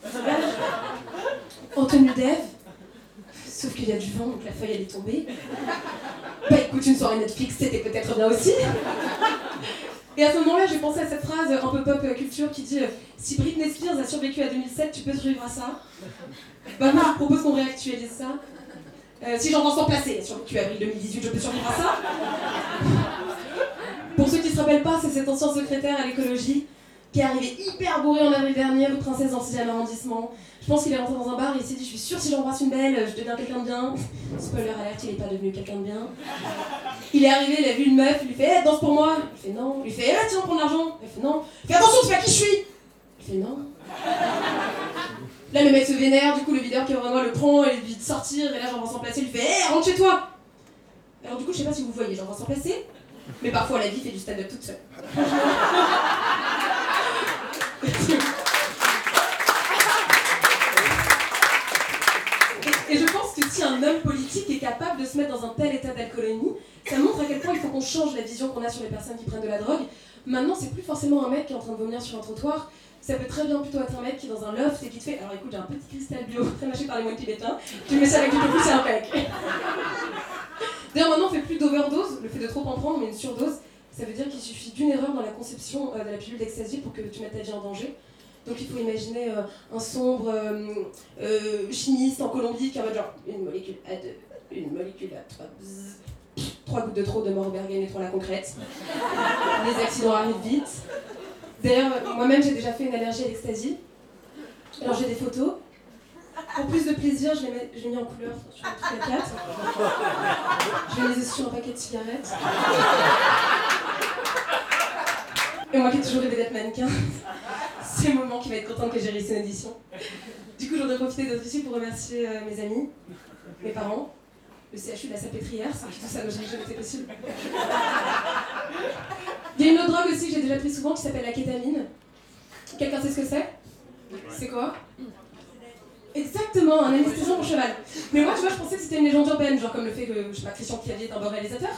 en 1.77 1.85
tenue 1.87 2.11
d'Ève, 2.11 2.39
sauf 3.49 3.75
qu'il 3.75 3.89
y 3.89 3.93
a 3.93 3.97
du 3.99 4.11
vent, 4.13 4.27
donc 4.27 4.45
la 4.45 4.53
feuille 4.53 4.71
elle 4.75 4.83
est 4.83 4.93
tombée. 4.93 5.27
Bah 6.49 6.57
écoute, 6.59 6.85
une 6.87 6.97
soirée 6.97 7.19
Netflix, 7.19 7.57
c'était 7.59 7.79
peut-être 7.79 8.15
bien 8.17 8.27
aussi. 8.29 8.55
Et 10.17 10.25
à 10.25 10.33
ce 10.33 10.39
moment-là, 10.39 10.67
j'ai 10.67 10.79
pensé 10.79 11.01
à 11.01 11.07
cette 11.07 11.25
phrase 11.25 11.53
un 11.53 11.69
peu 11.69 11.83
pop 11.83 12.15
culture 12.17 12.51
qui 12.51 12.63
dit 12.63 12.81
euh, 12.81 12.87
Si 13.17 13.41
Britney 13.41 13.71
Spears 13.71 13.99
a 13.99 14.05
survécu 14.05 14.43
à 14.43 14.49
2007, 14.49 14.93
tu 14.93 15.01
peux 15.03 15.13
survivre 15.17 15.45
à 15.45 15.49
ça 15.49 15.81
Bah 16.79 16.93
moi, 16.93 17.03
je 17.13 17.25
propose 17.25 17.43
qu'on 17.43 17.55
réactualise 17.55 18.11
ça. 18.11 18.37
Euh, 19.27 19.37
si 19.39 19.51
Jean-Vincent 19.51 19.85
Placé 19.85 20.19
a 20.19 20.23
survécu 20.25 20.59
à 20.59 20.63
avril 20.63 20.79
2018, 20.81 21.23
je 21.23 21.29
peux 21.29 21.39
survivre 21.39 21.69
à 21.69 21.75
ça 21.75 21.99
Pour 24.17 24.29
ceux 24.29 24.39
qui 24.39 24.51
se 24.51 24.59
rappellent 24.59 24.83
pas, 24.83 24.99
c'est 25.01 25.11
cet 25.11 25.29
ancien 25.29 25.55
secrétaire 25.55 26.01
à 26.01 26.07
l'écologie 26.07 26.67
qui 27.13 27.21
est 27.21 27.25
arrivé 27.25 27.57
hyper 27.59 28.03
bourré 28.03 28.21
en 28.27 28.33
avril 28.33 28.55
dernier, 28.55 28.87
rue 28.87 28.99
Princesse 28.99 29.33
dans 29.33 29.41
le 29.41 29.45
6 29.45 29.59
arrondissement. 29.59 30.33
Je 30.63 30.69
pense 30.69 30.85
qu'il 30.85 30.93
est 30.93 30.97
rentré 30.99 31.15
dans 31.15 31.29
un 31.31 31.37
bar 31.37 31.55
et 31.57 31.59
il 31.61 31.67
s'est 31.67 31.75
dit 31.75 31.85
Je 31.85 31.89
suis 31.91 31.99
sûr, 31.99 32.21
si 32.21 32.31
j'embrasse 32.31 32.61
une 32.61 32.71
belle, 32.71 33.09
je 33.11 33.19
deviens 33.19 33.35
quelqu'un 33.37 33.61
de 33.61 33.65
bien. 33.65 33.95
Spoiler 34.39 34.69
alerte, 34.69 35.03
il 35.03 35.11
n'est 35.11 35.15
pas 35.17 35.27
devenu 35.27 35.51
quelqu'un 35.51 35.77
de 35.77 35.85
bien. 35.85 36.09
Il 37.13 37.25
est 37.25 37.31
arrivé, 37.31 37.57
il 37.61 37.69
a 37.69 37.73
vu 37.73 37.85
une 37.85 37.97
meuf, 37.97 38.19
il 38.23 38.29
lui 38.29 38.35
fait 38.35 38.59
Eh, 38.61 38.65
danse 38.65 38.79
pour 38.79 38.93
moi 38.93 39.17
Il 39.35 39.41
fait 39.49 39.59
non. 39.59 39.83
Il 39.85 39.93
fait 39.93 40.11
Eh, 40.11 40.29
tiens, 40.29 40.41
prends 40.45 40.55
de 40.55 40.61
l'argent 40.61 40.99
Il 41.03 41.09
fait 41.09 41.27
non. 41.27 41.43
Il 41.65 41.69
fait 41.69 41.75
Attention, 41.75 42.01
tu 42.03 42.07
sais 42.09 42.15
pas 42.15 42.21
qui 42.21 42.31
je 42.31 42.37
suis 42.37 42.57
Il 43.21 43.33
fait 43.33 43.39
non. 43.39 43.59
Là, 45.53 45.65
le 45.65 45.71
mec 45.73 45.85
se 45.85 45.93
vénère, 45.95 46.37
du 46.37 46.43
coup, 46.45 46.53
le 46.53 46.61
videur 46.61 46.85
qui 46.87 46.93
est 46.93 46.97
vraiment 46.97 47.23
le 47.23 47.33
prend 47.33 47.65
et 47.65 47.75
lui 47.75 47.83
dit 47.83 47.97
de 47.97 48.03
sortir. 48.03 48.55
Et 48.55 48.59
là, 48.61 48.71
Jean-Vincent 48.71 49.01
Placé 49.01 49.23
lui 49.23 49.31
fait 49.31 49.39
Hé, 49.43 49.73
rentre 49.73 49.87
chez 49.87 49.97
toi 49.97 50.29
Alors, 51.27 51.39
du 51.39 51.45
coup, 51.45 51.53
je 51.53 51.59
sais 51.59 51.65
pas 51.65 51.73
si 51.73 51.83
vous 51.83 51.91
voyez 51.93 52.15
Jean-Vincent 52.15 52.45
Placé, 52.45 52.87
mais 53.43 53.51
parfois 53.51 53.81
la 53.81 53.89
vie 53.89 54.01
fait 54.01 54.11
du 54.11 54.19
stand-up 54.19 54.49
toute 54.49 54.63
seule. 54.63 54.79
Un 63.63 63.83
homme 63.83 64.01
politique 64.03 64.49
est 64.51 64.59
capable 64.59 65.01
de 65.01 65.07
se 65.07 65.17
mettre 65.17 65.37
dans 65.39 65.45
un 65.45 65.55
tel 65.57 65.75
état 65.75 65.93
d'alcoolémie, 65.93 66.53
ça 66.87 66.99
montre 66.99 67.21
à 67.21 67.25
quel 67.25 67.41
point 67.41 67.55
il 67.55 67.61
faut 67.61 67.69
qu'on 67.69 67.81
change 67.81 68.15
la 68.17 68.23
vision 68.23 68.49
qu'on 68.49 68.65
a 68.65 68.69
sur 68.69 68.83
les 68.83 68.89
personnes 68.89 69.17
qui 69.17 69.25
prennent 69.25 69.43
de 69.43 69.49
la 69.49 69.59
drogue. 69.59 69.81
Maintenant, 70.27 70.55
c'est 70.55 70.73
plus 70.73 70.83
forcément 70.83 71.27
un 71.27 71.31
mec 71.31 71.47
qui 71.47 71.53
est 71.53 71.57
en 71.57 71.61
train 71.61 71.73
de 71.73 71.79
vomir 71.79 72.01
sur 72.01 72.19
un 72.19 72.21
trottoir, 72.21 72.71
ça 73.01 73.15
peut 73.15 73.27
très 73.27 73.47
bien 73.47 73.59
plutôt 73.61 73.79
être 73.79 73.99
un 73.99 74.03
mec 74.03 74.19
qui 74.19 74.27
est 74.27 74.29
dans 74.29 74.45
un 74.45 74.53
loft 74.53 74.83
et 74.83 74.89
qui 74.89 74.99
te 74.99 75.05
fait 75.05 75.19
Alors 75.19 75.33
écoute, 75.35 75.49
j'ai 75.51 75.57
un 75.57 75.63
petit 75.63 75.87
cristal 75.89 76.25
bio 76.27 76.45
très 76.59 76.67
mâché 76.69 76.85
par 76.85 76.99
les 76.99 77.05
moines 77.05 77.17
tibétains, 77.17 77.59
tu 77.89 77.97
mets 77.97 78.07
ça 78.07 78.19
avec 78.19 78.31
du 78.31 78.37
tofu, 78.37 78.59
c'est 78.63 78.73
un 78.73 78.79
pec. 78.81 79.11
D'ailleurs, 80.95 81.11
maintenant, 81.11 81.27
on 81.27 81.31
fait 81.31 81.41
plus 81.41 81.57
d'overdose, 81.57 82.21
le 82.23 82.29
fait 82.29 82.41
de 82.41 82.47
trop 82.49 82.61
en 82.61 82.73
prendre, 82.73 82.99
mais 82.99 83.07
une 83.07 83.15
surdose. 83.15 83.59
Ça 83.93 84.05
veut 84.05 84.13
dire 84.13 84.29
qu'il 84.29 84.41
suffit 84.41 84.71
d'une 84.71 84.91
erreur 84.91 85.13
dans 85.15 85.23
la 85.23 85.33
conception 85.33 85.95
euh, 85.95 86.05
de 86.05 86.11
la 86.11 86.17
pilule 86.17 86.39
d'ecstasy 86.39 86.79
pour 86.79 86.93
que 86.93 87.01
tu 87.01 87.21
mettes 87.21 87.33
ta 87.33 87.39
vie 87.39 87.53
en 87.53 87.61
danger. 87.61 87.97
Donc 88.51 88.61
il 88.61 88.67
faut 88.67 88.79
imaginer 88.79 89.31
euh, 89.31 89.43
un 89.73 89.79
sombre 89.79 90.29
euh, 90.29 90.75
euh, 91.23 91.71
chimiste 91.71 92.21
en 92.21 92.31
Colombie 92.31 92.73
qui 92.73 92.81
en 92.81 92.83
mode 92.83 92.95
genre 92.95 93.15
une 93.29 93.45
molécule 93.45 93.77
à 93.89 93.95
deux, 93.95 94.17
une 94.51 94.73
molécule 94.73 95.11
à 95.15 95.21
trois, 95.33 95.47
bzzz, 95.61 95.99
trois 96.67 96.81
gouttes 96.81 96.97
de 96.97 97.05
trop 97.05 97.23
de 97.23 97.31
mort 97.31 97.53
et 97.71 97.87
trois 97.87 98.03
la 98.03 98.09
concrète. 98.09 98.57
Les 99.65 99.85
accidents 99.85 100.15
arrivent 100.15 100.43
vite. 100.43 100.83
D'ailleurs, 101.63 101.93
moi-même 102.17 102.43
j'ai 102.43 102.51
déjà 102.51 102.73
fait 102.73 102.87
une 102.87 102.95
allergie 102.95 103.23
à 103.23 103.29
l'ecstasy. 103.29 103.77
Alors 104.83 104.97
j'ai 104.97 105.07
des 105.07 105.15
photos. 105.15 105.53
Pour 106.57 106.67
plus 106.67 106.87
de 106.87 106.95
plaisir, 106.95 107.33
je 107.37 107.43
les, 107.43 107.53
mets, 107.53 107.71
je 107.73 107.85
les 107.85 107.91
mis 107.91 107.99
en 107.99 108.05
couleur 108.05 108.35
sur 108.53 108.65
truc 108.65 109.01
à 109.01 109.07
4. 109.07 109.25
Je 110.97 111.07
les 111.07 111.21
ai 111.21 111.25
sur 111.25 111.47
un 111.47 111.51
paquet 111.51 111.73
de 111.73 111.79
cigarettes. 111.79 112.33
Et 115.73 115.79
moi 115.79 115.91
qui 115.93 115.99
ai 115.99 116.01
toujours 116.01 116.23
rêvé 116.23 116.35
d'être 116.35 116.53
mannequin, 116.53 116.89
c'est 118.01 118.13
le 118.13 118.15
moment 118.15 118.39
qui 118.39 118.49
va 118.49 118.57
être 118.57 118.75
contente 118.75 118.93
que 118.93 118.99
j'ai 118.99 119.11
réussi 119.11 119.35
une 119.35 119.43
audition. 119.43 119.77
Du 120.59 120.69
coup, 120.69 120.77
j'en 120.77 120.89
ai 120.89 120.97
profité 120.97 121.27
d'être 121.27 121.45
ici 121.45 121.61
pour 121.61 121.75
remercier 121.75 122.27
euh, 122.27 122.41
mes 122.49 122.59
amis, 122.61 122.89
mes 123.63 123.71
parents, 123.71 124.15
le 124.73 124.79
CHU 124.79 125.09
de 125.09 125.13
la 125.13 125.19
Salpêtrière, 125.19 125.75
sans 125.75 125.89
qui 125.89 126.01
tout 126.01 126.07
ça 126.07 126.25
n'aurait 126.25 126.31
jamais 126.31 126.63
été 126.63 126.75
possible. 126.75 127.13
Il 129.59 129.67
y 129.67 129.69
a 129.69 129.73
une 129.73 129.79
autre 129.79 129.93
drogue 129.93 130.13
aussi 130.13 130.29
que 130.29 130.35
j'ai 130.35 130.43
déjà 130.43 130.57
pris 130.57 130.73
souvent 130.73 130.95
qui 130.95 131.03
s'appelle 131.03 131.27
la 131.27 131.33
kétamine. 131.33 131.87
Quelqu'un 132.79 133.03
sait 133.03 133.11
ce 133.11 133.21
que 133.21 133.27
c'est? 133.27 133.49
C'est 134.31 134.49
quoi? 134.49 134.75
Exactement, 136.15 136.83
un 136.85 136.95
anesthésiant 136.95 137.37
pour 137.37 137.45
cheval. 137.45 137.77
Mais 138.13 138.25
moi, 138.25 138.35
tu 138.35 138.41
vois, 138.41 138.51
je 138.51 138.57
pensais 138.57 138.77
que 138.77 138.83
c'était 138.83 138.99
une 138.99 139.05
légende 139.05 139.29
urbaine, 139.29 139.61
genre 139.61 139.73
comme 139.73 139.85
le 139.85 139.93
fait 139.93 140.07
que, 140.07 140.33
je 140.33 140.37
sais 140.37 140.47
pas, 140.47 140.53
Christian 140.53 140.79
Clavier 140.79 141.09
est 141.09 141.13
un 141.13 141.21
bon 141.21 141.29
réalisateur. 141.29 141.71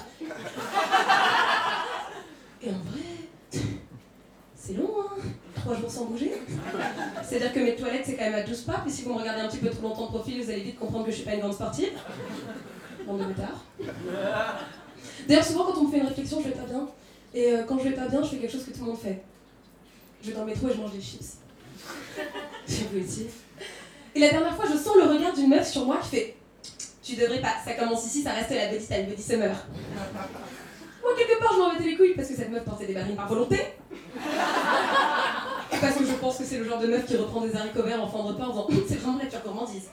Et 2.62 2.70
en 2.70 2.78
vrai, 2.84 3.60
c'est 4.54 4.74
long, 4.74 4.90
hein 5.00 5.16
Trois 5.62 5.76
jours 5.76 5.90
sans 5.90 6.04
bouger. 6.06 6.32
C'est-à-dire 7.22 7.52
que 7.52 7.60
mes 7.60 7.76
toilettes, 7.76 8.02
c'est 8.04 8.16
quand 8.16 8.24
même 8.24 8.34
à 8.34 8.42
12 8.42 8.62
pas, 8.62 8.82
et 8.84 8.90
si 8.90 9.02
vous 9.02 9.14
me 9.14 9.18
regardez 9.20 9.42
un 9.42 9.48
petit 9.48 9.58
peu 9.58 9.70
trop 9.70 9.82
longtemps 9.82 10.06
de 10.06 10.08
profil, 10.08 10.42
vous 10.42 10.50
allez 10.50 10.62
vite 10.62 10.78
comprendre 10.78 11.04
que 11.04 11.12
je 11.12 11.16
suis 11.16 11.24
pas 11.24 11.34
une 11.34 11.40
grande 11.40 11.54
sportive. 11.54 11.92
Bande 13.06 13.20
de 13.20 13.24
bâtards. 13.24 13.64
D'ailleurs, 15.28 15.44
souvent, 15.44 15.64
quand 15.64 15.78
on 15.78 15.84
me 15.84 15.90
fait 15.92 15.98
une 15.98 16.06
réflexion, 16.06 16.40
je 16.40 16.48
vais 16.48 16.54
pas 16.54 16.66
bien. 16.66 16.88
Et 17.34 17.52
euh, 17.52 17.62
quand 17.62 17.78
je 17.78 17.84
vais 17.84 17.94
pas 17.94 18.08
bien, 18.08 18.22
je 18.22 18.28
fais 18.28 18.36
quelque 18.38 18.50
chose 18.50 18.64
que 18.64 18.72
tout 18.72 18.80
le 18.80 18.86
monde 18.86 18.98
fait. 18.98 19.22
Je 20.20 20.28
vais 20.28 20.34
dans 20.34 20.44
le 20.44 20.46
métro 20.46 20.68
et 20.68 20.72
je 20.72 20.78
mange 20.78 20.92
des 20.92 21.00
chips. 21.00 21.36
C'est 22.66 22.90
positif. 22.90 23.30
Et 24.16 24.20
la 24.20 24.30
dernière 24.30 24.56
fois, 24.56 24.64
je 24.66 24.76
sens 24.76 24.96
le 24.96 25.04
regard 25.04 25.32
d'une 25.32 25.48
meuf 25.48 25.70
sur 25.70 25.86
moi 25.86 25.98
qui 26.02 26.16
fait 26.16 26.36
Tu 27.02 27.14
devrais 27.14 27.40
pas, 27.40 27.54
ça 27.64 27.74
commence 27.74 28.04
ici, 28.06 28.22
ça 28.22 28.32
reste 28.32 28.50
la 28.50 28.66
body 28.68 28.84
time, 28.84 29.06
body 29.06 29.22
summer. 29.22 29.56
Moi, 31.02 31.12
quelque 31.16 31.38
part, 31.40 31.52
je 31.54 31.58
m'en 31.58 31.72
mettais 31.72 31.84
les 31.84 31.96
couilles 31.96 32.14
parce 32.14 32.28
que 32.28 32.34
cette 32.34 32.50
meuf 32.50 32.64
portait 32.64 32.86
des 32.86 32.94
barines 32.94 33.16
par 33.16 33.28
volonté. 33.28 33.58
Parce 35.82 35.96
que 35.96 36.06
je 36.06 36.12
pense 36.12 36.38
que 36.38 36.44
c'est 36.44 36.58
le 36.58 36.64
genre 36.64 36.78
de 36.78 36.86
meuf 36.86 37.04
qui 37.06 37.16
reprend 37.16 37.40
des 37.40 37.56
haricots 37.56 37.82
verts 37.82 38.00
en 38.00 38.06
fin 38.06 38.18
de 38.18 38.28
repas 38.28 38.44
en 38.44 38.50
disant 38.50 38.84
C'est 38.88 39.00
vraiment 39.00 39.18
la 39.18 39.24
pure 39.24 39.40
gourmandise. 39.44 39.90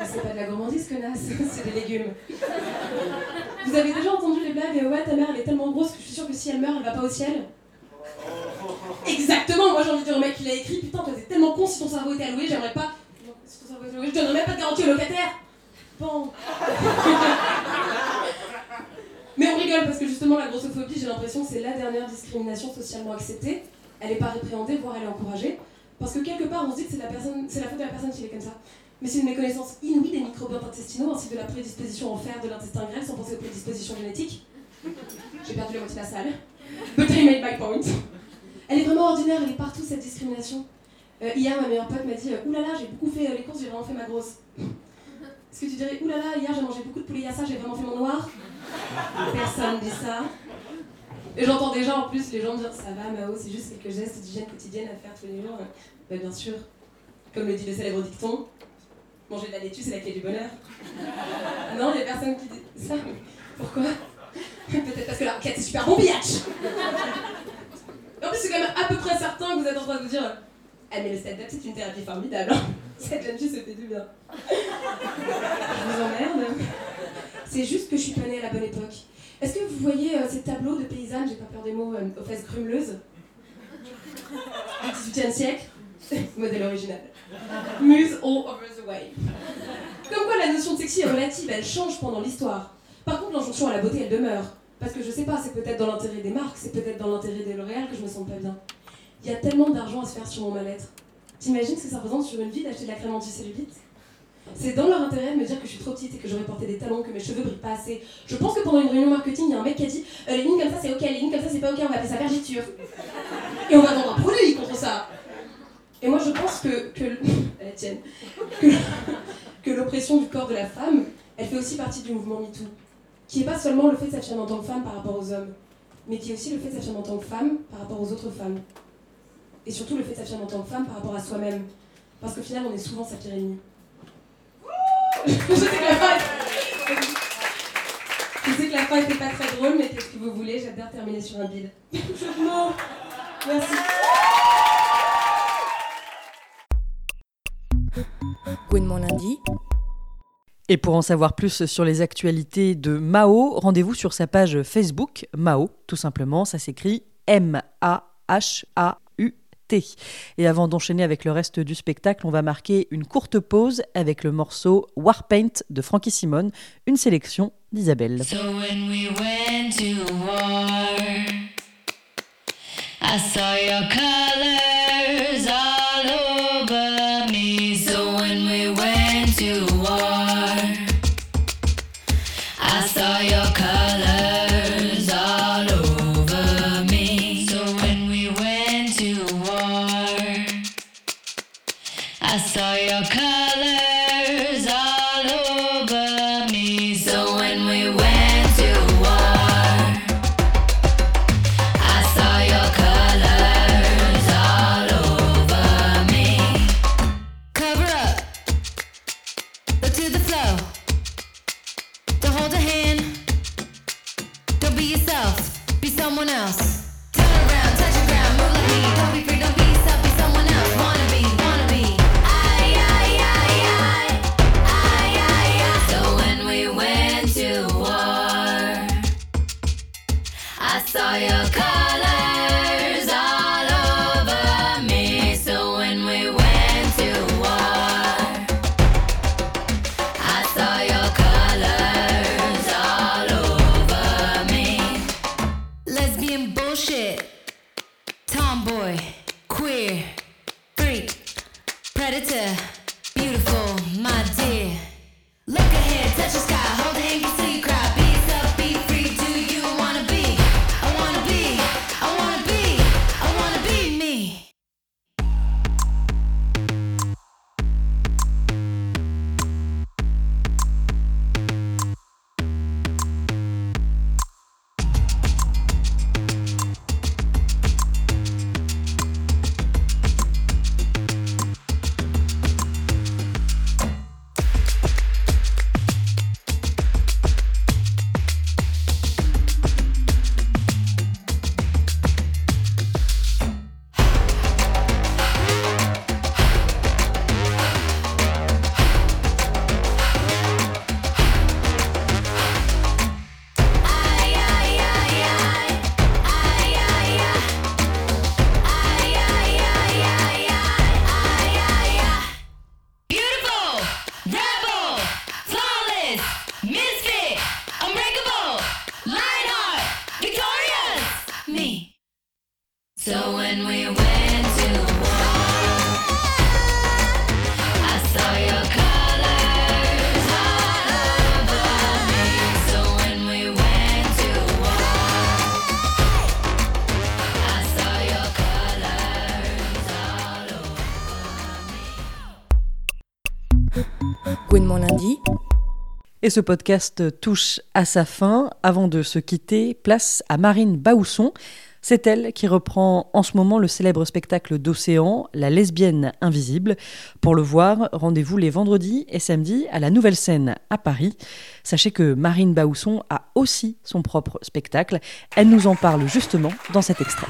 Ah, 0.00 0.04
c'est 0.12 0.22
pas 0.22 0.30
de 0.30 0.36
la 0.36 0.44
gourmandise, 0.46 0.88
connasse, 0.88 1.20
c'est 1.52 1.72
des 1.72 1.80
légumes. 1.80 2.12
Vous 3.66 3.76
avez 3.76 3.92
déjà 3.92 4.12
entendu 4.12 4.40
les 4.44 4.54
blagues 4.54 4.90
Ouais, 4.90 5.04
ta 5.04 5.14
mère 5.14 5.28
elle 5.32 5.40
est 5.42 5.44
tellement 5.44 5.70
grosse 5.70 5.92
que 5.92 5.98
je 5.98 6.02
suis 6.02 6.14
sûre 6.14 6.26
que 6.26 6.32
si 6.32 6.50
elle 6.50 6.60
meurt, 6.60 6.74
elle 6.78 6.84
va 6.84 6.90
pas 6.90 7.06
au 7.06 7.08
ciel 7.08 7.44
Exactement, 9.06 9.70
moi 9.70 9.82
j'ai 9.84 9.90
envie 9.90 10.00
de 10.00 10.04
dire 10.06 10.16
au 10.16 10.20
mec 10.20 10.34
qui 10.34 10.42
l'a 10.42 10.54
écrit 10.54 10.78
Putain, 10.78 10.98
toi 10.98 11.12
t'es 11.14 11.22
tellement 11.22 11.52
con, 11.52 11.64
si 11.64 11.78
ton 11.78 11.88
cerveau 11.88 12.14
était 12.14 12.24
alloué, 12.24 12.48
j'aimerais 12.48 12.72
pas. 12.72 12.92
Non, 13.24 13.34
Si 13.46 13.60
ton 13.60 13.68
cerveau 13.68 13.84
était 13.84 13.94
alloué, 13.94 14.08
je 14.08 14.14
donnerais 14.14 14.34
même 14.34 14.44
pas 14.46 14.54
de 14.54 14.58
garantie 14.58 14.82
au 14.82 14.86
locataire 14.86 15.30
Mais 19.36 19.48
on 19.48 19.58
rigole 19.58 19.84
parce 19.84 19.98
que 19.98 20.06
justement 20.06 20.38
la 20.38 20.48
grossophobie, 20.48 20.98
j'ai 20.98 21.06
l'impression 21.06 21.44
c'est 21.44 21.60
la 21.60 21.72
dernière 21.72 22.08
discrimination 22.08 22.72
socialement 22.72 23.12
acceptée. 23.12 23.64
Elle 24.00 24.08
n'est 24.10 24.16
pas 24.16 24.30
répréhendée, 24.30 24.78
voire 24.78 24.96
elle 24.96 25.02
est 25.04 25.08
encouragée. 25.08 25.58
Parce 25.98 26.14
que 26.14 26.20
quelque 26.20 26.44
part 26.44 26.64
on 26.66 26.70
se 26.72 26.76
dit 26.76 26.86
que 26.86 26.92
c'est 26.92 26.98
la, 26.98 27.08
personne, 27.08 27.44
c'est 27.48 27.60
la 27.60 27.68
faute 27.68 27.78
de 27.78 27.84
la 27.84 27.90
personne 27.90 28.10
qui 28.10 28.24
est 28.24 28.28
comme 28.28 28.40
ça. 28.40 28.54
Mais 29.02 29.08
c'est 29.08 29.18
une 29.20 29.26
méconnaissance 29.26 29.76
inouïe 29.82 30.10
des 30.10 30.20
microbiotes 30.20 30.64
intestinaux 30.64 31.12
ainsi 31.14 31.28
que 31.28 31.34
de 31.34 31.38
la 31.38 31.44
prédisposition 31.44 32.12
en 32.12 32.16
fer 32.16 32.40
de 32.42 32.48
l'intestin 32.48 32.86
grêle 32.90 33.04
sans 33.04 33.14
penser 33.14 33.34
aux 33.34 33.38
prédispositions 33.38 33.96
génétiques. 33.96 34.44
J'ai 35.46 35.54
perdu 35.54 35.74
la 35.74 35.80
moitié 35.80 35.96
de 35.96 36.02
la 36.02 36.06
salle. 36.06 36.32
But 36.96 37.10
I 37.10 37.24
made 37.24 37.42
my 37.42 37.58
point. 37.58 37.80
Elle 38.68 38.78
est 38.80 38.84
vraiment 38.84 39.10
ordinaire, 39.10 39.40
elle 39.42 39.50
est 39.50 39.54
partout 39.54 39.82
cette 39.82 40.00
discrimination. 40.00 40.64
Euh, 41.22 41.30
hier, 41.34 41.60
ma 41.60 41.68
meilleure 41.68 41.88
pote 41.88 42.04
m'a 42.04 42.14
dit 42.14 42.32
euh, 42.32 42.48
Oulala, 42.48 42.68
j'ai 42.78 42.86
beaucoup 42.86 43.10
fait 43.10 43.28
euh, 43.28 43.34
les 43.36 43.42
courses, 43.42 43.60
j'ai 43.60 43.66
vraiment 43.66 43.84
fait 43.84 43.92
ma 43.92 44.04
grosse. 44.04 44.36
Est-ce 45.52 45.60
que 45.60 45.66
tu 45.66 45.76
dirais 45.76 45.98
Oulala, 46.02 46.36
hier 46.38 46.50
j'ai 46.54 46.62
mangé 46.62 46.80
beaucoup 46.84 47.00
de 47.00 47.04
poulet 47.04 47.20
yassa, 47.20 47.44
j'ai 47.44 47.56
vraiment 47.56 47.74
fait 47.74 47.82
mon 47.82 47.96
noir 47.98 48.28
Personne 49.32 49.80
dit 49.80 49.90
ça. 49.90 50.22
Et 51.36 51.44
j'entends 51.44 51.72
déjà 51.72 51.96
en 51.96 52.08
plus 52.08 52.32
les 52.32 52.40
gens 52.40 52.54
dire 52.54 52.72
Ça 52.72 52.90
va, 52.92 53.10
Mao, 53.10 53.34
c'est 53.36 53.50
juste 53.50 53.80
quelques 53.82 53.94
gestes 53.94 54.20
d'hygiène 54.20 54.46
quotidienne 54.46 54.88
à 54.88 54.96
faire 54.96 55.12
tous 55.18 55.26
les 55.26 55.42
jours. 55.42 55.58
Bah, 56.08 56.16
bien 56.16 56.32
sûr. 56.32 56.54
Comme 57.34 57.46
le 57.46 57.54
dit 57.54 57.66
le 57.66 57.74
célèbre 57.74 58.02
dicton 58.02 58.46
Manger 59.28 59.46
de 59.48 59.52
la 59.52 59.58
laitue, 59.60 59.82
c'est 59.82 59.90
la 59.92 60.00
clé 60.00 60.12
du 60.12 60.20
bonheur. 60.20 60.50
non, 61.78 61.92
il 61.94 62.00
y 62.00 62.02
a 62.02 62.06
personne 62.06 62.36
qui 62.36 62.46
dit 62.46 62.86
ça. 62.86 62.94
Pourquoi? 63.56 63.82
Peut-être 64.70 65.06
parce 65.06 65.18
que 65.18 65.24
la 65.24 65.34
roquette 65.34 65.58
est 65.58 65.62
super 65.62 65.84
bon 65.86 65.98
Et 65.98 66.10
en 68.24 68.28
plus, 68.28 68.38
c'est 68.38 68.48
quand 68.50 68.58
même 68.58 68.72
à 68.76 68.88
peu 68.88 68.96
près 68.96 69.16
certain 69.16 69.56
que 69.56 69.60
vous 69.62 69.66
êtes 69.66 69.78
en 69.78 69.82
train 69.82 69.96
de 69.96 70.02
vous 70.02 70.08
dire 70.08 70.36
Ah, 70.90 70.96
mais 71.02 71.12
le 71.12 71.18
stand-up, 71.18 71.46
c'est 71.48 71.64
une 71.64 71.74
thérapie 71.74 72.02
formidable. 72.02 72.52
Hein. 73.00 73.06
Cette 73.08 73.24
jeune 73.24 73.38
fille 73.38 73.48
se 73.48 73.60
fait 73.60 73.74
du 73.74 73.86
bien. 73.86 74.06
Je 74.30 75.96
vous 75.96 76.02
emmerde. 76.02 76.46
C'est 77.48 77.64
juste 77.64 77.90
que 77.90 77.96
je 77.96 78.02
suis 78.02 78.12
pas 78.12 78.26
née 78.26 78.38
à 78.38 78.42
la 78.42 78.50
bonne 78.50 78.64
époque. 78.64 78.94
Est-ce 79.40 79.54
que 79.54 79.64
vous 79.64 79.78
voyez 79.78 80.16
euh, 80.16 80.28
ces 80.28 80.42
tableaux 80.42 80.76
de 80.76 80.84
paysannes, 80.84 81.28
j'ai 81.28 81.36
pas 81.36 81.46
peur 81.46 81.62
des 81.62 81.72
mots, 81.72 81.94
euh, 81.94 82.20
aux 82.20 82.24
fesses 82.24 82.44
grumeleuses 82.44 82.98
Du 84.84 85.20
18e 85.20 85.32
siècle? 85.32 85.64
Modèle 86.36 86.62
original. 86.62 87.00
Muse 87.80 88.18
all 88.22 88.44
over 88.46 88.66
the 88.76 88.86
way. 88.86 89.12
Comme 90.12 90.24
quoi 90.26 90.36
la 90.38 90.52
notion 90.52 90.74
de 90.74 90.78
sexy 90.78 91.00
est 91.00 91.10
relative, 91.10 91.50
elle 91.50 91.64
change 91.64 92.00
pendant 92.00 92.20
l'histoire. 92.20 92.74
Par 93.04 93.20
contre, 93.20 93.32
l'injonction 93.32 93.68
à 93.68 93.76
la 93.76 93.82
beauté, 93.82 94.02
elle 94.02 94.18
demeure. 94.18 94.44
Parce 94.78 94.92
que 94.92 95.02
je 95.02 95.10
sais 95.10 95.24
pas, 95.24 95.40
c'est 95.42 95.52
peut-être 95.52 95.78
dans 95.78 95.92
l'intérêt 95.92 96.20
des 96.22 96.30
marques, 96.30 96.56
c'est 96.56 96.72
peut-être 96.72 96.98
dans 96.98 97.08
l'intérêt 97.08 97.42
des 97.44 97.54
L'Oréal 97.54 97.88
que 97.90 97.96
je 97.96 98.02
me 98.02 98.08
sens 98.08 98.26
pas 98.26 98.36
bien. 98.36 98.56
Il 99.24 99.30
y 99.30 99.34
a 99.34 99.36
tellement 99.36 99.70
d'argent 99.70 100.02
à 100.02 100.06
se 100.06 100.14
faire 100.14 100.26
sur 100.26 100.42
mon 100.42 100.50
mal-être. 100.52 100.84
T'imagines 101.40 101.74
ce 101.74 101.84
que 101.84 101.88
ça 101.88 101.96
représente 101.96 102.24
sur 102.24 102.38
une 102.38 102.50
vie 102.50 102.62
d'acheter 102.62 102.82
de 102.84 102.88
la 102.88 102.94
crème 102.94 103.14
anti-cellulite 103.14 103.72
C'est 104.54 104.74
dans 104.74 104.88
leur 104.88 105.00
intérêt 105.00 105.32
de 105.32 105.40
me 105.40 105.46
dire 105.46 105.58
que 105.58 105.66
je 105.66 105.72
suis 105.72 105.80
trop 105.80 105.92
petite 105.92 106.14
et 106.14 106.18
que 106.18 106.28
j'aurais 106.28 106.44
porté 106.44 106.66
des 106.66 106.76
talons, 106.76 107.02
que 107.02 107.10
mes 107.10 107.18
cheveux 107.18 107.42
brillent 107.42 107.56
pas 107.56 107.72
assez. 107.72 108.02
Je 108.26 108.36
pense 108.36 108.54
que 108.54 108.60
pendant 108.60 108.82
une 108.82 108.88
réunion 108.88 109.08
marketing, 109.08 109.46
il 109.48 109.52
y 109.52 109.54
a 109.54 109.60
un 109.60 109.64
mec 109.64 109.76
qui 109.76 109.84
a 109.84 109.86
dit 109.86 110.04
Euh, 110.28 110.36
les 110.36 110.42
lignes 110.42 110.60
comme 110.60 110.70
ça 110.70 110.76
c'est 110.82 110.92
ok, 110.92 111.00
les 111.00 111.18
lignes 111.18 111.30
comme 111.30 111.40
ça 111.40 111.48
c'est 111.50 111.60
pas 111.60 111.72
ok, 111.72 111.78
on 111.80 111.88
va 111.88 111.94
appeler 111.94 112.08
ça 112.10 112.16
vergiture. 112.16 112.62
Et 113.70 113.76
on 113.76 113.80
va 113.80 113.94
vendre 113.94 114.16
un 114.18 114.20
produit 114.20 114.54
contre 114.54 114.76
ça. 114.76 115.08
Et 116.02 116.08
moi 116.08 116.18
je 116.18 116.30
pense 116.30 116.60
que, 116.60 116.90
que 116.90 117.04
la 117.64 117.70
tienne, 117.74 117.98
que, 119.62 119.70
l'oppression 119.70 120.18
du 120.18 120.26
corps 120.26 120.48
de 120.48 120.54
la 120.54 120.66
femme, 120.66 121.04
elle 121.38 121.46
fait 121.46 121.58
aussi 121.58 121.76
partie 121.76 122.02
du 122.02 122.12
mouvement 122.12 122.40
MeToo, 122.40 122.64
qui 123.28 123.40
est 123.40 123.46
pas 123.46 123.58
seulement 123.58 123.90
le 123.90 123.96
fait 123.96 124.06
de 124.06 124.10
s'affirmer 124.10 124.42
en 124.42 124.46
tant 124.46 124.58
que 124.58 124.66
femme 124.66 124.84
par 124.84 124.96
rapport 124.96 125.18
aux 125.18 125.32
hommes, 125.32 125.54
mais 126.06 126.18
qui 126.18 126.32
est 126.32 126.34
aussi 126.34 126.50
le 126.50 126.58
fait 126.58 126.68
de 126.68 126.74
s'affirmer 126.74 126.98
en 126.98 127.02
tant 127.02 127.16
que 127.16 127.24
femme 127.24 127.58
par 127.70 127.80
rapport 127.80 127.98
aux 127.98 128.12
autres 128.12 128.30
femmes. 128.30 128.60
Et 129.66 129.70
surtout 129.70 129.96
le 129.96 130.02
fait 130.04 130.12
de 130.12 130.16
s'affirmer 130.16 130.44
en 130.44 130.46
tant 130.46 130.62
que 130.62 130.70
femme 130.70 130.86
par 130.86 130.96
rapport 130.96 131.14
à 131.14 131.20
soi-même. 131.20 131.64
Parce 132.20 132.34
qu'au 132.34 132.42
final, 132.42 132.64
on 132.70 132.74
est 132.74 132.78
souvent 132.78 133.04
sa 133.04 133.16
pire 133.16 133.32
ennemie. 133.32 133.58
Je 135.26 135.32
sais 135.32 135.66
que 135.66 135.84
la 135.84 135.96
phrase- 135.96 136.22
l'instant 138.72 138.96
était 138.96 139.14
pas 139.14 139.28
très 139.30 139.56
drôle, 139.56 139.74
mais 139.78 139.88
qu'est-ce 139.88 140.06
que 140.10 140.18
vous 140.18 140.32
voulez? 140.32 140.60
J'adore 140.60 140.90
terminer 140.90 141.20
sur 141.20 141.38
un 141.40 141.46
bide. 141.46 141.70
non 142.40 142.72
Merci. 143.46 143.74
Gouinement 148.70 148.98
lundi. 148.98 149.38
Et 150.68 150.76
pour 150.76 150.94
en 150.94 151.02
savoir 151.02 151.34
plus 151.34 151.64
sur 151.66 151.84
les 151.84 152.00
actualités 152.00 152.74
de 152.76 152.96
Mao, 152.98 153.58
rendez-vous 153.58 153.94
sur 153.94 154.12
sa 154.12 154.26
page 154.26 154.62
Facebook, 154.62 155.26
Mao, 155.36 155.68
tout 155.86 155.96
simplement, 155.96 156.44
ça 156.44 156.58
s'écrit 156.58 157.02
Et 160.38 160.46
avant 160.46 160.68
d'enchaîner 160.68 161.02
avec 161.02 161.24
le 161.24 161.32
reste 161.32 161.60
du 161.60 161.74
spectacle, 161.74 162.26
on 162.26 162.30
va 162.30 162.42
marquer 162.42 162.88
une 162.90 163.04
courte 163.04 163.38
pause 163.38 163.82
avec 163.94 164.24
le 164.24 164.32
morceau 164.32 164.86
Warpaint 164.96 165.62
de 165.68 165.82
Frankie 165.82 166.10
Simone, 166.10 166.50
une 166.86 166.96
sélection 166.96 167.52
d'Isabelle. 167.72 168.22
War, 170.26 170.70
Et 346.22 346.28
ce 346.28 346.40
podcast 346.40 347.18
touche 347.20 347.60
à 347.72 347.86
sa 347.86 348.04
fin. 348.04 348.50
Avant 348.62 348.88
de 348.88 349.02
se 349.02 349.18
quitter, 349.18 349.72
place 349.72 350.22
à 350.28 350.36
Marine 350.36 350.76
Baousson. 350.76 351.32
C'est 351.80 352.06
elle 352.06 352.34
qui 352.34 352.46
reprend 352.46 353.08
en 353.14 353.22
ce 353.22 353.38
moment 353.38 353.58
le 353.58 353.68
célèbre 353.68 354.04
spectacle 354.04 354.58
d'Océan, 354.58 355.28
La 355.32 355.48
lesbienne 355.48 356.12
invisible. 356.20 356.76
Pour 357.22 357.34
le 357.34 357.40
voir, 357.40 357.88
rendez-vous 357.92 358.36
les 358.36 358.50
vendredis 358.50 359.06
et 359.08 359.18
samedis 359.18 359.66
à 359.72 359.78
la 359.78 359.88
Nouvelle 359.88 360.16
Scène 360.16 360.56
à 360.68 360.76
Paris. 360.76 361.16
Sachez 361.64 361.90
que 361.90 362.12
Marine 362.12 362.52
Baousson 362.52 363.02
a 363.08 363.30
aussi 363.34 363.78
son 363.82 364.02
propre 364.02 364.38
spectacle. 364.42 364.98
Elle 365.36 365.48
nous 365.48 365.66
en 365.66 365.74
parle 365.74 366.06
justement 366.06 366.52
dans 366.74 366.82
cet 366.82 367.00
extrait. 367.00 367.28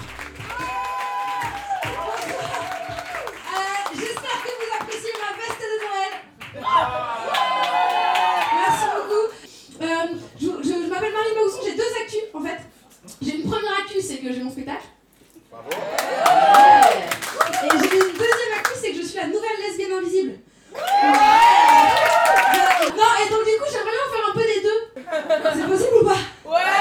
J'ai 13.23 13.35
une 13.37 13.51
première 13.51 13.73
actu, 13.81 14.01
c'est 14.01 14.17
que 14.17 14.33
j'ai 14.33 14.43
mon 14.43 14.51
spectacle. 14.51 14.85
Ouais. 15.53 15.69
Et 17.65 17.69
j'ai 17.69 17.97
une 17.97 18.13
deuxième 18.13 18.53
actu, 18.59 18.73
c'est 18.81 18.93
que 18.93 18.97
je 18.97 19.03
suis 19.03 19.19
la 19.19 19.27
nouvelle 19.27 19.61
lesbienne 19.67 19.93
invisible. 19.93 20.39
Ouais. 20.73 20.81
Non, 22.97 23.11
et 23.21 23.29
donc 23.29 23.45
du 23.45 23.57
coup, 23.59 23.69
j'aimerais 23.71 23.97
bien 23.97 24.09
faire 24.11 24.27
un 24.29 24.33
peu 24.33 24.45
des 24.45 24.61
deux. 24.63 24.81
C'est 25.55 25.69
possible 25.69 25.97
ou 26.01 26.05
pas? 26.07 26.21
Ouais 26.51 26.80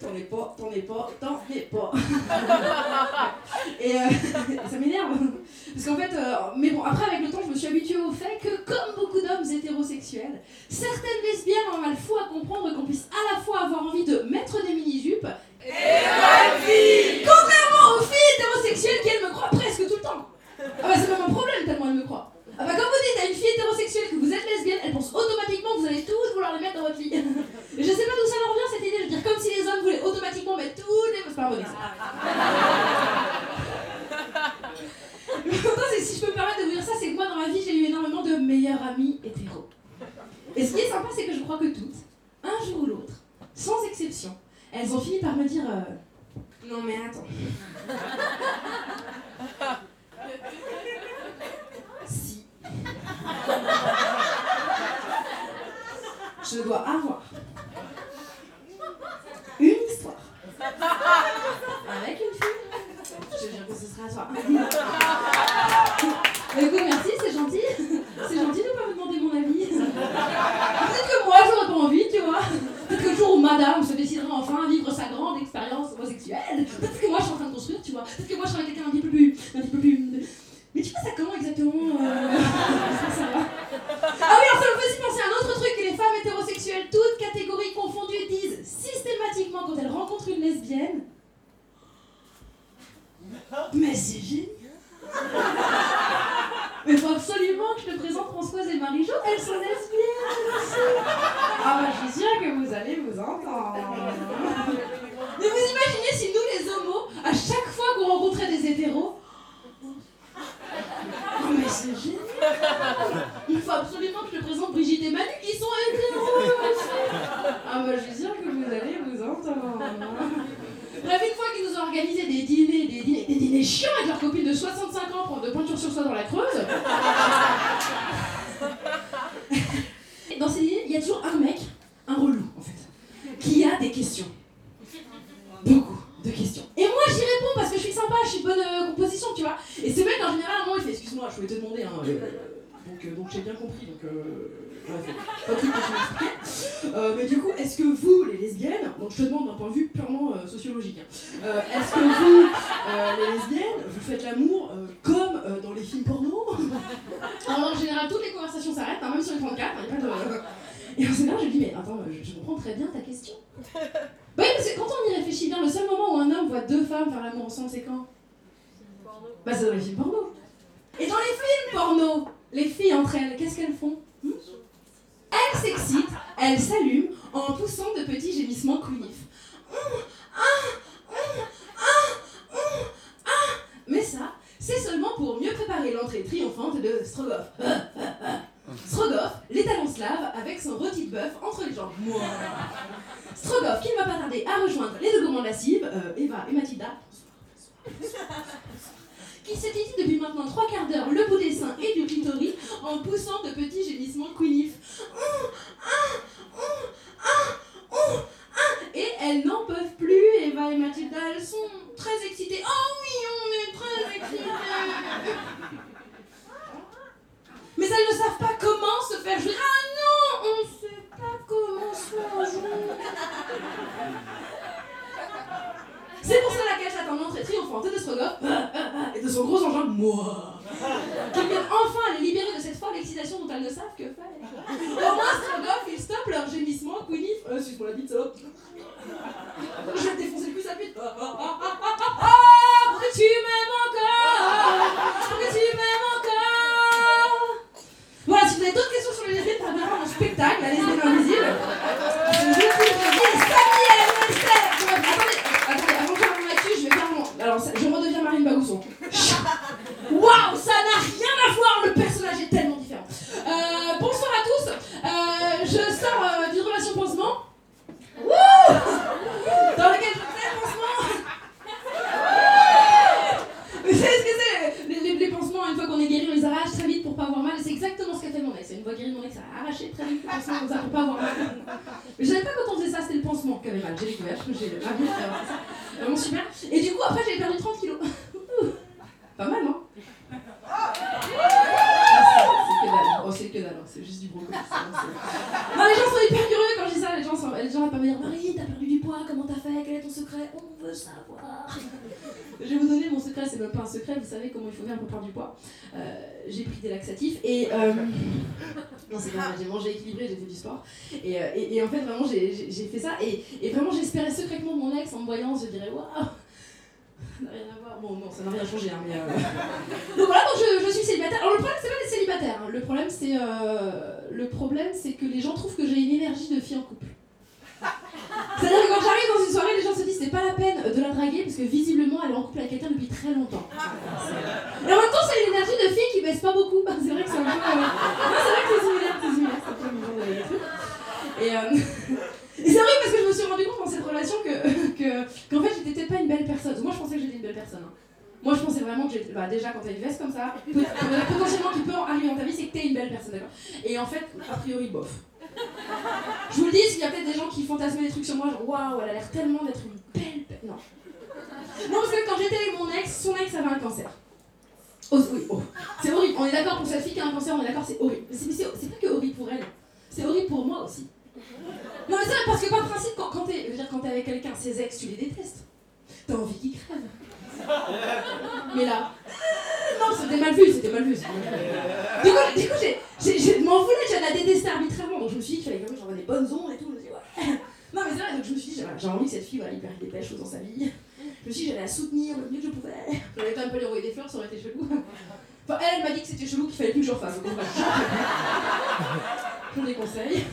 T'en 0.00 0.14
es 0.14 0.20
pas, 0.20 0.54
t'en 0.58 0.70
es 0.70 0.82
pas, 0.82 1.10
t'en 1.20 1.40
es 1.54 1.60
pas. 1.60 1.92
et 3.80 3.94
euh, 3.94 3.98
ça 4.70 4.76
m'énerve. 4.78 5.16
Parce 5.74 5.86
qu'en 5.86 5.96
fait, 5.96 6.14
euh, 6.14 6.34
mais 6.56 6.70
bon, 6.70 6.82
après 6.82 7.06
avec 7.06 7.26
le 7.26 7.32
temps, 7.32 7.40
je 7.44 7.50
me 7.50 7.56
suis 7.56 7.66
habituée 7.66 7.96
au 7.96 8.12
fait 8.12 8.38
que, 8.40 8.64
comme 8.64 8.94
beaucoup 8.96 9.20
d'hommes 9.20 9.50
hétérosexuels, 9.50 10.40
certaines 10.68 11.22
lesbiennes 11.24 11.56
ont 11.74 11.80
mal 11.80 11.96
fou 11.96 12.14
à 12.16 12.28
comprendre 12.28 12.74
qu'on 12.74 12.84
puisse 12.84 13.08
à 13.10 13.34
la 13.34 13.40
fois 13.40 13.60
avoir 13.60 13.82
envie 13.82 14.04
de 14.04 14.20
mettre 14.30 14.62
des 14.64 14.74
mini-jupes 14.74 15.26
et 15.64 15.70
la 15.70 16.56
vie 16.64 17.24
Contrairement 17.24 17.98
aux 17.98 18.02
filles 18.02 18.34
hétérosexuelles 18.38 19.00
qui, 19.02 19.08
elles, 19.08 19.26
me 19.26 19.32
croient 19.32 19.50
presque 19.50 19.86
tout 19.88 19.96
le 19.96 20.02
temps. 20.02 20.28
Ah 20.60 20.64
bah 20.82 20.94
c'est 20.94 21.08
même 21.08 21.22
un 21.28 21.32
problème 21.32 21.64
tellement 21.66 21.86
elles 21.86 21.94
me 21.94 22.04
croient. 22.04 22.32
Ah 22.58 22.64
bah 22.64 22.72
quand 22.76 22.82
vous 22.82 23.02
dites 23.02 23.22
à 23.22 23.26
une 23.28 23.34
fille 23.34 23.54
hétérosexuelle 23.56 24.08
que 24.10 24.16
vous 24.16 24.32
êtes 24.32 24.46
lesbienne, 24.46 24.78
elle 24.84 24.92
pense 24.92 25.12
automatiquement 25.14 25.74
que 25.74 25.80
vous 25.80 25.86
allez 25.86 26.02
tous 26.02 26.34
vouloir 26.34 26.54
les 26.54 26.60
mettre 26.60 26.76
dans 26.76 26.82
votre 26.82 26.98
lit. 26.98 27.12
Je 27.78 27.84
sais 27.84 28.06
pas 28.06 28.12
d'où 28.16 28.26
ça 28.28 28.36
leur 28.44 28.54
vient 28.54 28.68
cette 28.72 28.86
idée 28.86 29.04
de 29.04 29.08
dire 29.08 29.22
comme 29.22 29.40
si 29.40 29.50
les 29.54 29.68
hommes 29.68 29.82
voulaient 29.82 30.02
automatiquement 30.02 30.56
mettre 30.56 30.82
toutes 30.82 31.12
les. 31.12 31.22
C'est 31.28 31.36
pas 31.36 31.44
un 31.44 31.50
bonnet, 31.50 31.64
ah, 31.64 31.94
c'est 35.90 36.00
si 36.00 36.18
je 36.18 36.24
peux 36.24 36.32
me 36.32 36.36
permettre 36.36 36.58
de 36.58 36.64
vous 36.64 36.70
dire 36.72 36.82
ça, 36.82 36.92
c'est 36.98 37.10
que 37.10 37.14
moi 37.14 37.28
dans 37.28 37.36
ma 37.36 37.48
vie 37.48 37.62
j'ai 37.64 37.76
eu 37.76 37.84
énormément 37.84 38.22
de 38.22 38.34
meilleurs 38.34 38.82
amis 38.82 39.20
hétéros. 39.22 39.68
Et 40.56 40.66
ce 40.66 40.74
qui 40.74 40.80
est 40.80 40.88
sympa, 40.88 41.08
c'est 41.14 41.26
que 41.26 41.34
je 41.34 41.40
crois 41.40 41.58
que 41.58 41.68
toutes, 41.72 41.94
un 42.42 42.66
jour 42.66 42.82
ou 42.82 42.86
l'autre, 42.86 43.12
sans 43.54 43.84
exception, 43.84 44.36
elles 44.72 44.92
ont 44.92 45.00
fini 45.00 45.20
par 45.20 45.36
me 45.36 45.44
dire 45.44 45.64
euh, 45.70 45.82
Non 46.68 46.82
mais 46.82 46.96
attends. 46.96 47.26
Strogoff. 187.18 187.50
Strogoff, 188.86 189.32
les 189.50 189.64
talons 189.64 189.92
slaves 189.92 190.30
avec 190.40 190.60
son 190.60 190.78
rôti 190.78 191.06
de 191.06 191.10
bœuf 191.10 191.32
entre 191.42 191.64
les 191.66 191.74
jambes. 191.74 191.90
Strogoff 193.34 193.80
qui 193.82 193.88
ne 193.90 193.96
va 193.96 194.04
pas 194.04 194.18
tarder 194.20 194.44
à 194.46 194.62
rejoindre 194.62 194.94
les 195.00 195.10
deux 195.10 195.26
gourmands 195.26 195.42
de 195.42 195.48
euh, 195.48 196.16
Eva 196.16 196.46
et 196.48 196.52
Mathilda, 196.52 196.92
qui 199.44 199.56
se 199.56 199.66
titillent 199.66 200.04
depuis 200.04 200.20
maintenant 200.20 200.46
trois 200.46 200.68
quarts 200.68 200.86
d'heure 200.86 201.10
le 201.10 201.26
bout 201.28 201.38
des 201.38 201.52
seins 201.52 201.76
et 201.82 201.98
du 201.98 202.06
clitoris 202.06 202.54
en 202.84 202.98
poussant 202.98 203.42
de 203.42 203.50
petits 203.50 203.90
gémissements 203.90 204.32
Queenie 204.38 204.67
Euh, 323.68 324.20
le 324.32 324.48
problème, 324.48 324.92
c'est 324.94 325.12
que 325.12 325.26
les 325.26 325.40
gens 325.40 325.52
trouvent 325.52 325.76
que 325.76 325.86
j'ai 325.86 326.00
une 326.00 326.14
énergie 326.14 326.54
de 326.54 326.60
fille 326.60 326.78
en 326.78 326.82
couple. 326.82 327.06
C'est-à-dire 328.60 328.82
que 328.82 328.88
quand 328.88 329.00
j'arrive 329.00 329.28
dans 329.36 329.44
une 329.44 329.52
soirée, 329.52 329.76
les 329.76 329.82
gens 329.82 329.94
se 329.94 330.02
disent 330.02 330.18
c'est 330.18 330.30
pas 330.30 330.44
la 330.44 330.52
peine 330.52 330.82
de 330.82 331.00
la 331.00 331.10
draguer 331.10 331.42
parce 331.44 331.56
que 331.56 331.62
visiblement 331.62 332.20
elle 332.24 332.32
est 332.32 332.34
en 332.34 332.42
couple 332.42 332.58
avec 332.58 332.70
quelqu'un 332.70 332.90
depuis 332.90 333.06
très 333.06 333.32
longtemps. 333.34 333.68
Et 334.82 334.92
en 334.92 334.96
même 334.96 335.10
temps, 335.10 335.26
c'est 335.28 335.44
une 335.44 335.54
énergie 335.54 335.78
de 335.84 335.88
fille 335.94 336.10
qui 336.12 336.20
baisse 336.22 336.40
pas 336.40 336.52
beaucoup. 336.52 336.82
Bah, 336.84 336.92
c'est 337.00 337.10
vrai 337.10 337.22
que 337.22 337.30
c'est 337.30 337.38
un 337.38 337.44
peu. 337.44 337.50
Euh, 337.50 337.86
c'est 338.36 338.50
vrai 338.50 338.62
que 338.62 338.74
c'est 338.74 338.86
similaire, 338.86 339.16
c'est 339.22 339.34
similaire, 339.34 339.60
c'est 339.62 339.70
un 339.70 339.88
peu 340.00 341.44
Et, 341.44 341.56
euh... 341.56 342.24
Et 342.58 342.72
c'est 342.72 342.80
vrai 342.80 342.90
parce 343.00 343.12
que 343.14 343.22
je 343.22 343.28
me 343.28 343.32
suis 343.32 343.46
rendu 343.46 343.64
compte 343.66 343.84
dans 343.84 343.90
cette 343.90 344.04
relation 344.04 344.34
que, 344.42 345.22
qu'en 345.54 345.62
fait, 345.62 345.74
j'étais 345.76 345.92
peut-être 345.92 346.08
pas 346.08 346.20
une 346.20 346.26
belle 346.26 346.44
personne. 346.44 346.82
Moi, 346.82 346.92
je 346.92 346.98
pensais 346.98 347.14
que 347.14 347.20
j'étais 347.20 347.36
une 347.36 347.42
belle 347.42 347.54
personne. 347.54 347.84
Hein. 347.86 347.92
Moi, 348.42 348.54
je 348.54 348.60
pensais 348.60 348.80
vraiment 348.80 349.08
que. 349.08 349.18
Bah, 349.32 349.48
déjà, 349.48 349.72
quand 349.72 349.80
t'as 349.80 349.90
une 349.90 350.02
veste 350.02 350.20
comme 350.20 350.32
ça, 350.32 350.54
potentiellement 350.66 351.70
qui 351.72 351.80
peut 351.80 351.92
arriver 351.92 352.28
dans 352.28 352.36
ta 352.36 352.44
vie, 352.44 352.52
c'est 352.52 352.66
que 352.66 352.72
t'es 352.72 352.86
une 352.86 352.94
belle 352.94 353.10
personne, 353.10 353.32
d'accord? 353.32 353.48
Et 353.84 353.98
en 353.98 354.06
fait, 354.06 354.26
a 354.50 354.56
priori, 354.56 354.88
bof. 354.88 355.10
Je 356.50 356.56
vous 356.56 356.66
le 356.66 356.72
dis, 356.72 356.82
s'il 356.82 357.00
y 357.00 357.04
a 357.04 357.10
peut-être 357.10 357.26
des 357.26 357.34
gens 357.34 357.48
qui 357.48 357.64
fantasment 357.64 358.02
des 358.02 358.10
trucs 358.10 358.24
sur 358.24 358.36
moi, 358.36 358.48
genre 358.50 358.68
waouh, 358.68 359.00
elle 359.02 359.10
a 359.10 359.12
l'air 359.14 359.30
tellement 359.30 359.64
d'être 359.64 359.80
une 359.84 360.20
belle. 360.20 360.44
Non. 360.62 360.74
Non, 361.90 362.00
parce 362.00 362.10
que 362.10 362.28
quand 362.28 362.36
j'étais 362.38 362.56
avec 362.56 362.78
mon 362.78 362.90
ex, 362.90 363.22
son 363.22 363.36
ex 363.36 363.54
avait 363.54 363.68
un 363.68 363.78
cancer. 363.78 364.10
Oh, 365.10 365.18
oui, 365.32 365.46
oh. 365.48 365.62
C'est 366.02 366.12
horrible. 366.12 366.34
On 366.38 366.46
est 366.46 366.52
d'accord 366.52 366.78
pour 366.78 366.86
cette 366.86 367.02
fille 367.02 367.14
qui 367.14 367.20
a 367.20 367.26
un 367.26 367.32
cancer, 367.32 367.54
on 367.54 367.62
est 367.62 367.68
d'accord, 367.68 367.84
c'est 367.86 368.00
horrible. 368.00 368.26
C'est, 368.30 368.90
pas 368.90 368.96
que 369.00 369.06
horrible 369.06 369.34
pour 369.34 369.50
elle, 369.50 369.64
c'est 370.10 370.24
horrible 370.24 370.48
pour 370.48 370.64
moi 370.66 370.84
aussi. 370.84 371.06
Non, 372.08 372.16
mais 372.18 372.24
vrai, 372.24 372.34
parce 372.46 372.62
que 372.62 372.70
par 372.70 372.88
principe, 372.88 373.12
quand, 373.16 373.30
quand 373.30 373.44
t'es 374.00 374.08
avec 374.08 374.24
quelqu'un, 374.24 374.50
ses 374.58 374.80
ex, 374.80 374.98
tu 374.98 375.06
les 375.08 375.16
détestes. 375.16 375.64
T'as 376.26 376.34
envie 376.34 376.58
qu'ils 376.58 376.78
crèvent. 376.78 376.98
Mais 378.76 378.84
là, 378.84 379.10
non, 379.98 380.16
c'était 380.18 380.36
mal 380.36 380.54
vu, 380.54 380.72
c'était 380.72 380.90
mal 380.90 381.04
vu. 381.04 381.14
Du 381.14 382.30
coup, 382.30 382.36
du 382.56 382.68
coup 382.68 382.74
j'ai, 382.80 382.98
j'ai, 383.20 383.38
j'ai- 383.38 383.58
m'en 383.60 383.82
voulais, 383.82 383.96
j'allais 384.08 384.30
la 384.30 384.32
détester 384.32 384.68
arbitrairement. 384.68 385.18
Donc 385.20 385.30
je 385.30 385.36
me 385.36 385.40
suis 385.40 385.56
dit 385.56 385.62
qu'il 385.62 385.72
fallait 385.72 385.78
quand 385.84 385.86
même 385.86 385.94
que 385.94 386.00
j'envoie 386.00 386.16
des 386.16 386.22
bonnes 386.22 386.52
ondes 386.52 386.72
et 386.72 386.76
tout. 386.76 386.90
Je 386.90 386.94
me 386.94 387.00
suis 387.00 387.08
dit, 387.08 387.12
ouais. 387.12 387.58
Non, 387.94 388.02
mais 388.04 388.10
c'est 388.10 388.22
vrai, 388.22 388.32
donc 388.36 388.44
je 388.44 388.52
me 388.52 388.58
suis 388.58 388.72
dit, 388.72 388.82
j'ai, 388.98 389.08
envie 389.08 389.24
que 389.24 389.30
cette 389.30 389.44
fille, 389.46 389.58
voilà, 389.60 389.72
il 389.72 389.80
perd 389.80 389.98
des 389.98 390.06
belles 390.06 390.24
choses 390.24 390.38
dans 390.40 390.46
sa 390.46 390.58
vie. 390.58 390.90
Je 391.44 391.48
me 391.48 391.52
suis 391.52 391.64
dit, 391.64 391.68
j'allais 391.68 391.80
la 391.80 391.88
soutenir 391.88 392.36
le 392.36 392.50
mieux 392.50 392.60
que 392.60 392.66
je 392.66 392.72
pouvais. 392.72 392.92
J'allais 393.36 393.52
quand 393.54 393.60
même 393.62 393.70
pas 393.70 393.78
lui 393.78 393.86
envoyer 393.86 394.02
des 394.02 394.12
fleurs, 394.12 394.28
ça 394.28 394.38
aurait 394.38 394.48
été 394.48 394.60
chelou. 394.60 394.86
Enfin, 395.66 395.80
elle, 395.82 395.98
elle 395.98 396.08
m'a 396.08 396.14
dit 396.14 396.22
que 396.22 396.28
c'était 396.28 396.46
chelou, 396.46 396.66
qu'il 396.66 396.76
fallait 396.76 396.92
plus 396.92 397.00
que 397.00 397.06
je 397.06 397.12
refasse. 397.12 397.42
Donc. 397.42 397.46
Je 399.76 399.82
les 399.82 399.94
conseille. 399.94 400.44